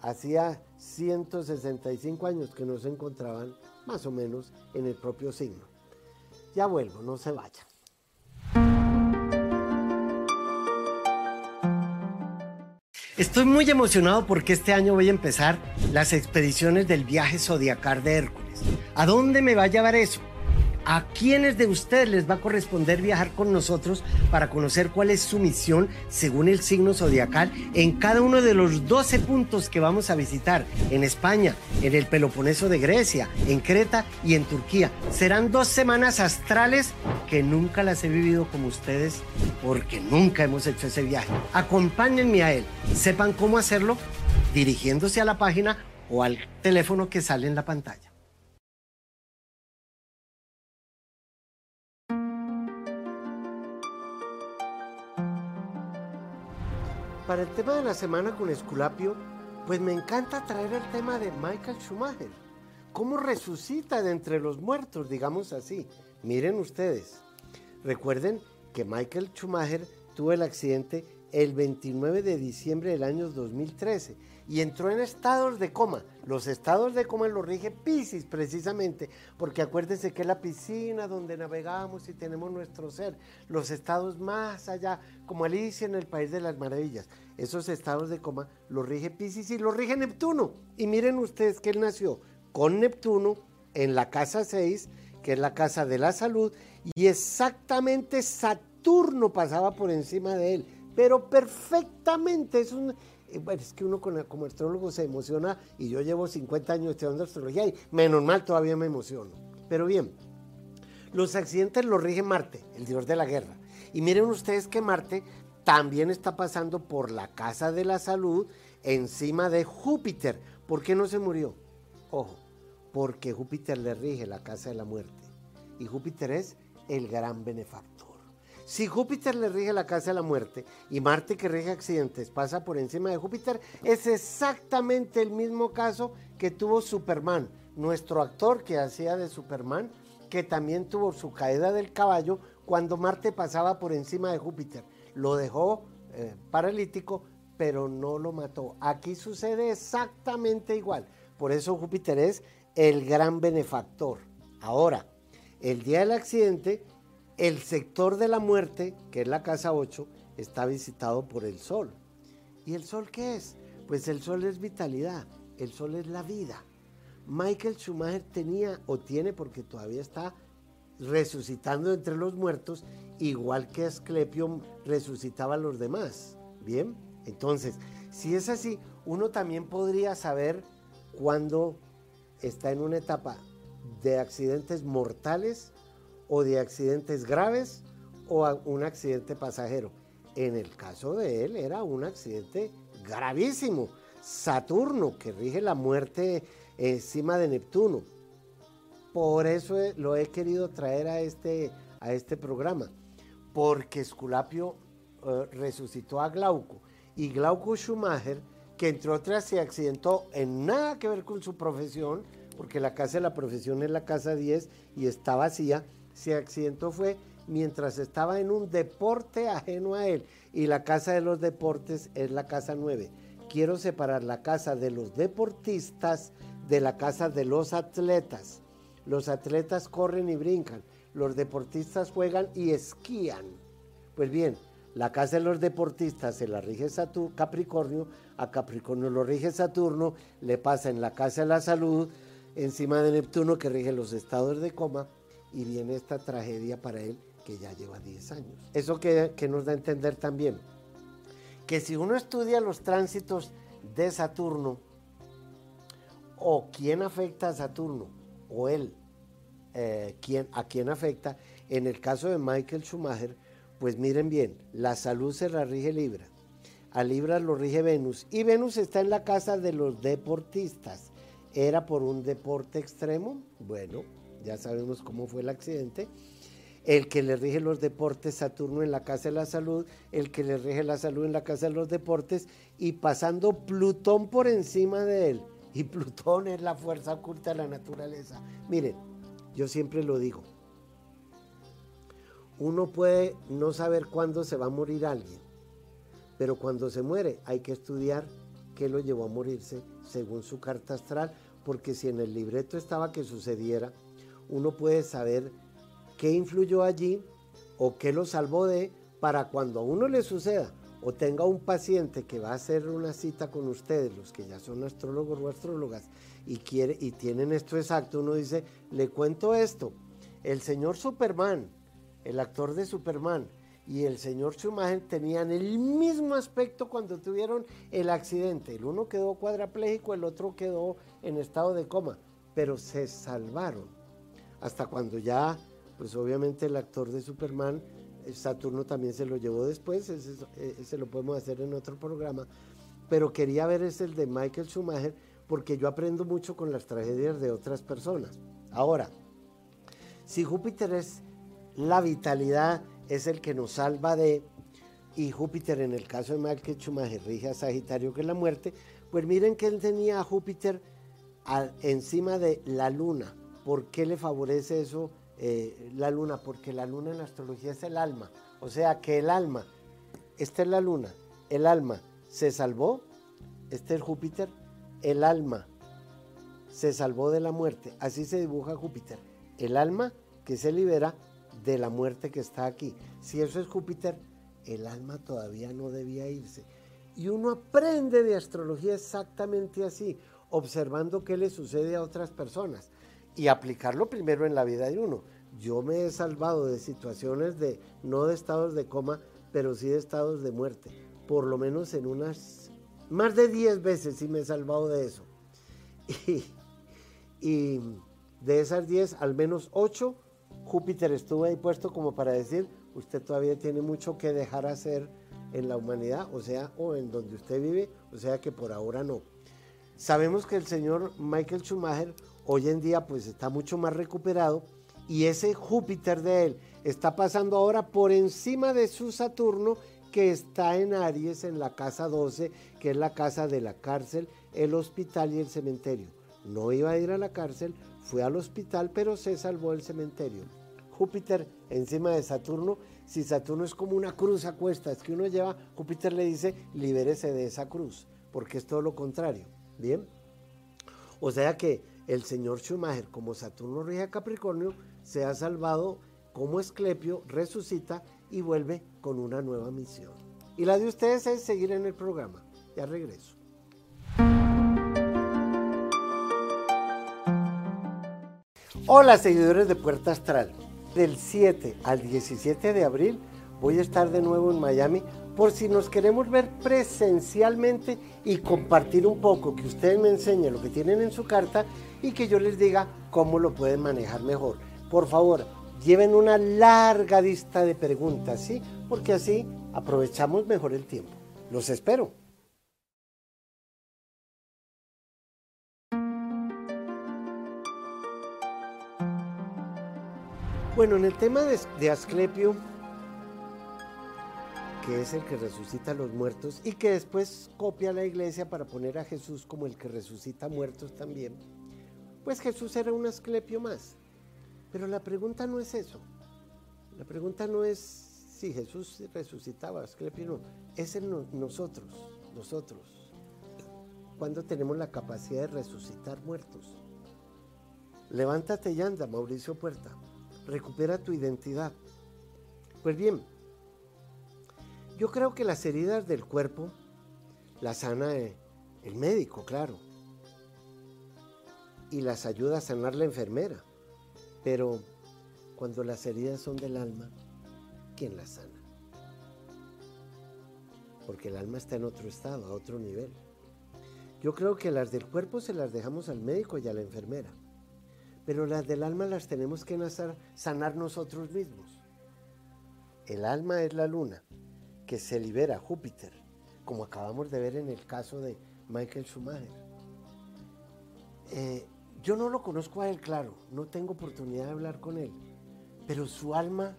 [0.00, 3.54] hacía 165 años que no se encontraban
[3.86, 5.64] más o menos en el propio signo.
[6.54, 7.66] Ya vuelvo, no se vayan.
[13.16, 15.58] Estoy muy emocionado porque este año voy a empezar
[15.92, 18.62] las expediciones del viaje zodiacar de Hércules.
[18.94, 20.20] ¿A dónde me va a llevar eso?
[20.90, 25.20] ¿A quiénes de ustedes les va a corresponder viajar con nosotros para conocer cuál es
[25.20, 30.08] su misión según el signo zodiacal en cada uno de los 12 puntos que vamos
[30.08, 34.90] a visitar en España, en el Peloponeso de Grecia, en Creta y en Turquía?
[35.10, 36.94] Serán dos semanas astrales
[37.28, 39.20] que nunca las he vivido como ustedes
[39.62, 41.28] porque nunca hemos hecho ese viaje.
[41.52, 42.64] Acompáñenme a él,
[42.94, 43.98] sepan cómo hacerlo
[44.54, 48.07] dirigiéndose a la página o al teléfono que sale en la pantalla.
[57.28, 59.14] Para el tema de la semana con Esculapio,
[59.66, 62.30] pues me encanta traer el tema de Michael Schumacher.
[62.94, 65.86] ¿Cómo resucita de entre los muertos, digamos así?
[66.22, 67.20] Miren ustedes.
[67.84, 68.40] Recuerden
[68.72, 74.16] que Michael Schumacher tuvo el accidente el 29 de diciembre del año 2013
[74.48, 76.02] y entró en estados de coma.
[76.24, 81.36] Los estados de coma los rige Pisces precisamente, porque acuérdense que es la piscina donde
[81.36, 83.18] navegamos y tenemos nuestro ser,
[83.48, 87.08] los estados más allá, como Alicia en el País de las Maravillas.
[87.36, 90.52] Esos estados de coma los rige Pisces y los rige Neptuno.
[90.76, 92.20] Y miren ustedes que él nació
[92.52, 93.36] con Neptuno
[93.74, 94.88] en la casa 6,
[95.22, 96.52] que es la casa de la salud,
[96.94, 100.66] y exactamente Saturno pasaba por encima de él,
[100.98, 102.92] pero perfectamente, es un
[103.44, 107.68] bueno, es que uno como astrólogo se emociona y yo llevo 50 años estudiando astrología
[107.68, 109.30] y menos mal todavía me emociono.
[109.68, 110.10] Pero bien,
[111.12, 113.56] los accidentes los rige Marte, el dios de la guerra.
[113.92, 115.22] Y miren ustedes que Marte
[115.62, 118.48] también está pasando por la casa de la salud
[118.82, 120.40] encima de Júpiter.
[120.66, 121.54] ¿Por qué no se murió?
[122.10, 122.34] Ojo,
[122.92, 125.12] porque Júpiter le rige la casa de la muerte.
[125.78, 126.56] Y Júpiter es
[126.88, 127.97] el gran benefactor.
[128.68, 132.66] Si Júpiter le rige la casa de la muerte y Marte que rige accidentes pasa
[132.66, 138.76] por encima de Júpiter, es exactamente el mismo caso que tuvo Superman, nuestro actor que
[138.76, 139.90] hacía de Superman,
[140.28, 144.84] que también tuvo su caída del caballo cuando Marte pasaba por encima de Júpiter.
[145.14, 147.22] Lo dejó eh, paralítico,
[147.56, 148.76] pero no lo mató.
[148.80, 151.08] Aquí sucede exactamente igual.
[151.38, 152.42] Por eso Júpiter es
[152.74, 154.18] el gran benefactor.
[154.60, 155.06] Ahora,
[155.62, 156.84] el día del accidente
[157.38, 161.92] el sector de la muerte, que es la casa 8, está visitado por el sol.
[162.66, 163.56] ¿Y el sol qué es?
[163.86, 165.26] Pues el sol es vitalidad,
[165.56, 166.64] el sol es la vida.
[167.26, 170.34] Michael Schumacher tenía o tiene, porque todavía está
[170.98, 172.84] resucitando entre los muertos,
[173.20, 176.36] igual que Asclepio resucitaba a los demás.
[176.64, 177.76] Bien, entonces,
[178.10, 180.64] si es así, uno también podría saber
[181.16, 181.76] cuándo
[182.42, 183.38] está en una etapa
[184.02, 185.72] de accidentes mortales
[186.28, 187.82] o de accidentes graves
[188.28, 189.90] o un accidente pasajero.
[190.36, 192.70] En el caso de él era un accidente
[193.06, 193.88] gravísimo.
[194.20, 196.42] Saturno, que rige la muerte
[196.76, 198.02] encima de Neptuno.
[199.12, 202.90] Por eso lo he querido traer a este, a este programa,
[203.52, 204.76] porque Esculapio
[205.26, 206.80] eh, resucitó a Glauco
[207.16, 208.40] y Glauco Schumacher,
[208.76, 212.22] que entre otras se accidentó en nada que ver con su profesión,
[212.56, 215.84] porque la casa de la profesión es la casa 10 y está vacía,
[216.18, 217.16] se accidentó fue
[217.46, 222.30] mientras estaba en un deporte ajeno a él y la casa de los deportes es
[222.32, 223.08] la casa 9.
[223.48, 226.32] Quiero separar la casa de los deportistas
[226.68, 228.60] de la casa de los atletas.
[229.06, 230.82] Los atletas corren y brincan,
[231.14, 233.46] los deportistas juegan y esquían.
[234.16, 234.56] Pues bien,
[234.94, 240.14] la casa de los deportistas se la rige Saturno, Capricornio, a Capricornio lo rige Saturno,
[240.40, 242.08] le pasa en la casa de la salud,
[242.56, 245.06] encima de Neptuno que rige los estados de coma,
[245.52, 248.58] y viene esta tragedia para él que ya lleva 10 años.
[248.74, 250.58] Eso que, nos da a entender también
[251.66, 253.50] que si uno estudia los tránsitos
[253.94, 254.78] de Saturno,
[256.38, 258.06] o quién afecta a Saturno,
[258.48, 258.94] o él,
[259.74, 260.14] eh,
[260.52, 261.36] a quién afecta,
[261.68, 263.36] en el caso de Michael Schumacher,
[263.78, 266.26] pues miren bien, la salud se la rige Libra,
[266.92, 271.12] a Libra lo rige Venus, y Venus está en la casa de los deportistas.
[271.54, 273.42] ¿Era por un deporte extremo?
[273.58, 274.04] Bueno,
[274.44, 276.08] ya sabemos cómo fue el accidente,
[276.84, 280.42] el que le rige los deportes Saturno en la Casa de la Salud, el que
[280.42, 285.04] le rige la salud en la Casa de los Deportes y pasando Plutón por encima
[285.04, 285.42] de él.
[285.74, 288.40] Y Plutón es la fuerza oculta de la naturaleza.
[288.68, 288.96] Miren,
[289.54, 290.42] yo siempre lo digo,
[292.58, 295.40] uno puede no saber cuándo se va a morir alguien,
[296.38, 298.26] pero cuando se muere hay que estudiar
[298.74, 301.32] qué lo llevó a morirse según su carta astral,
[301.64, 303.92] porque si en el libreto estaba que sucediera,
[304.48, 305.52] uno puede saber
[306.16, 307.22] qué influyó allí
[307.78, 312.24] o qué lo salvó de para cuando a uno le suceda o tenga un paciente
[312.24, 316.08] que va a hacer una cita con ustedes, los que ya son astrólogos o astrólogas,
[316.44, 319.92] y, quiere, y tienen esto exacto, uno dice, le cuento esto,
[320.42, 321.70] el señor Superman,
[322.24, 323.48] el actor de Superman,
[323.86, 328.74] y el señor Schumacher tenían el mismo aspecto cuando tuvieron el accidente.
[328.74, 332.18] El uno quedó cuadraplégico, el otro quedó en estado de coma,
[332.54, 333.97] pero se salvaron.
[334.60, 335.58] Hasta cuando ya,
[335.96, 337.82] pues obviamente el actor de Superman,
[338.34, 342.46] Saturno también se lo llevó después, ese, lo podemos hacer en otro programa,
[343.08, 345.14] pero quería ver ese el de Michael Schumacher
[345.46, 348.38] porque yo aprendo mucho con las tragedias de otras personas.
[348.70, 349.08] Ahora,
[350.26, 351.22] si Júpiter es
[351.74, 354.42] la vitalidad, es el que nos salva de,
[355.16, 358.74] y Júpiter en el caso de Michael Schumacher rige a Sagitario que es la muerte,
[359.10, 360.82] pues miren que él tenía a Júpiter
[361.82, 363.34] encima de la luna.
[363.64, 366.38] ¿Por qué le favorece eso eh, la luna?
[366.38, 368.30] Porque la luna en la astrología es el alma.
[368.60, 369.66] O sea que el alma,
[370.36, 371.12] esta es la luna,
[371.50, 373.02] el alma se salvó,
[373.70, 374.48] este es Júpiter,
[375.02, 375.66] el alma
[376.70, 377.94] se salvó de la muerte.
[378.00, 379.18] Así se dibuja Júpiter.
[379.58, 380.12] El alma
[380.44, 381.14] que se libera
[381.64, 382.94] de la muerte que está aquí.
[383.20, 384.18] Si eso es Júpiter,
[384.64, 386.64] el alma todavía no debía irse.
[387.16, 390.16] Y uno aprende de astrología exactamente así,
[390.50, 392.90] observando qué le sucede a otras personas
[393.36, 395.22] y aplicarlo primero en la vida de uno.
[395.58, 399.20] Yo me he salvado de situaciones de, no de estados de coma,
[399.52, 400.90] pero sí de estados de muerte.
[401.26, 402.70] Por lo menos en unas,
[403.10, 405.24] más de 10 veces sí me he salvado de eso.
[407.40, 407.80] Y,
[408.40, 410.14] de esas 10, al menos 8
[410.64, 415.08] Júpiter estuvo ahí puesto como para decir, usted todavía tiene mucho que dejar hacer
[415.52, 419.02] en la humanidad, o sea, o en donde usted vive, o sea que por ahora
[419.02, 419.22] no.
[419.96, 422.14] Sabemos que el señor Michael Schumacher
[422.50, 424.62] hoy en día pues está mucho más recuperado
[425.06, 429.76] y ese Júpiter de él está pasando ahora por encima de su Saturno
[430.10, 434.28] que está en Aries en la casa 12, que es la casa de la cárcel,
[434.54, 436.06] el hospital y el cementerio.
[436.46, 440.44] No iba a ir a la cárcel, fue al hospital, pero se salvó el cementerio.
[440.92, 445.54] Júpiter encima de Saturno, si Saturno es como una cruz a cuestas que uno lleva,
[445.76, 449.44] Júpiter le dice, libérese de esa cruz, porque es todo lo contrario.
[449.76, 450.06] Bien.
[451.20, 455.98] O sea que el señor Schumacher, como Saturno rige a Capricornio, se ha salvado
[456.32, 460.14] como Esclepio, resucita y vuelve con una nueva misión.
[460.56, 462.42] Y la de ustedes es seguir en el programa.
[462.74, 463.36] Ya regreso.
[468.86, 470.52] Hola seguidores de Puerta Astral
[470.94, 473.20] del 7 al 17 de abril
[473.60, 475.02] voy a estar de nuevo en Miami
[475.38, 480.60] por si nos queremos ver presencialmente y compartir un poco, que ustedes me enseñen lo
[480.60, 481.64] que tienen en su carta
[482.02, 484.56] y que yo les diga cómo lo pueden manejar mejor.
[484.90, 485.46] Por favor,
[485.84, 488.60] lleven una larga lista de preguntas, ¿sí?
[488.88, 491.12] Porque así aprovechamos mejor el tiempo.
[491.52, 492.10] Los espero.
[500.74, 502.56] Bueno, en el tema de, Asclepio,
[504.88, 508.48] que es el que resucita a los muertos y que después copia a la iglesia
[508.48, 511.36] para poner a Jesús como el que resucita muertos también,
[512.24, 513.96] pues Jesús era un Asclepio más.
[514.72, 516.00] Pero la pregunta no es eso.
[516.96, 520.40] La pregunta no es si Jesús resucitaba, Asclepio no,
[520.74, 521.94] es en nosotros,
[522.34, 522.80] nosotros.
[524.18, 526.64] Cuando tenemos la capacidad de resucitar muertos.
[528.08, 529.94] Levántate y anda, Mauricio Puerta
[530.46, 531.74] recupera tu identidad.
[532.82, 533.22] Pues bien,
[534.98, 536.70] yo creo que las heridas del cuerpo
[537.60, 539.78] las sana el médico, claro,
[541.90, 543.64] y las ayuda a sanar la enfermera,
[544.44, 544.78] pero
[545.56, 547.10] cuando las heridas son del alma,
[547.96, 548.60] ¿quién las sana?
[551.06, 553.10] Porque el alma está en otro estado, a otro nivel.
[554.22, 557.32] Yo creo que las del cuerpo se las dejamos al médico y a la enfermera
[558.28, 559.78] pero las del alma las tenemos que
[560.34, 561.80] sanar nosotros mismos.
[563.06, 564.22] El alma es la luna,
[564.88, 566.10] que se libera Júpiter,
[566.64, 568.38] como acabamos de ver en el caso de
[568.70, 569.50] Michael Schumacher.
[571.30, 571.66] Eh,
[572.02, 575.12] yo no lo conozco a él, claro, no tengo oportunidad de hablar con él,
[575.86, 576.74] pero su alma,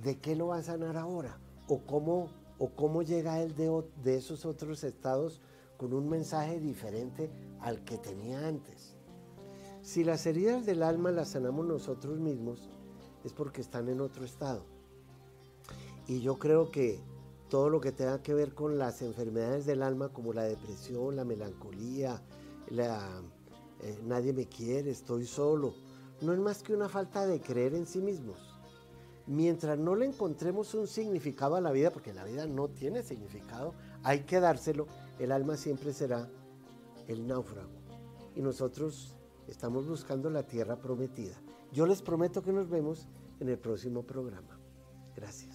[0.00, 1.40] ¿de qué lo va a sanar ahora?
[1.66, 2.28] ¿O cómo,
[2.58, 5.42] o cómo llega él de, de esos otros estados
[5.76, 8.94] con un mensaje diferente al que tenía antes?
[9.82, 12.70] Si las heridas del alma las sanamos nosotros mismos,
[13.24, 14.64] es porque están en otro estado.
[16.06, 17.02] Y yo creo que
[17.48, 21.24] todo lo que tenga que ver con las enfermedades del alma, como la depresión, la
[21.24, 22.22] melancolía,
[22.70, 23.22] la,
[23.82, 25.74] eh, nadie me quiere, estoy solo,
[26.20, 28.38] no es más que una falta de creer en sí mismos.
[29.26, 33.74] Mientras no le encontremos un significado a la vida, porque la vida no tiene significado,
[34.02, 34.86] hay que dárselo,
[35.18, 36.28] el alma siempre será
[37.08, 37.70] el náufrago.
[38.36, 39.14] Y nosotros
[39.48, 41.34] Estamos buscando la tierra prometida.
[41.72, 43.06] Yo les prometo que nos vemos
[43.40, 44.58] en el próximo programa.
[45.14, 45.53] Gracias.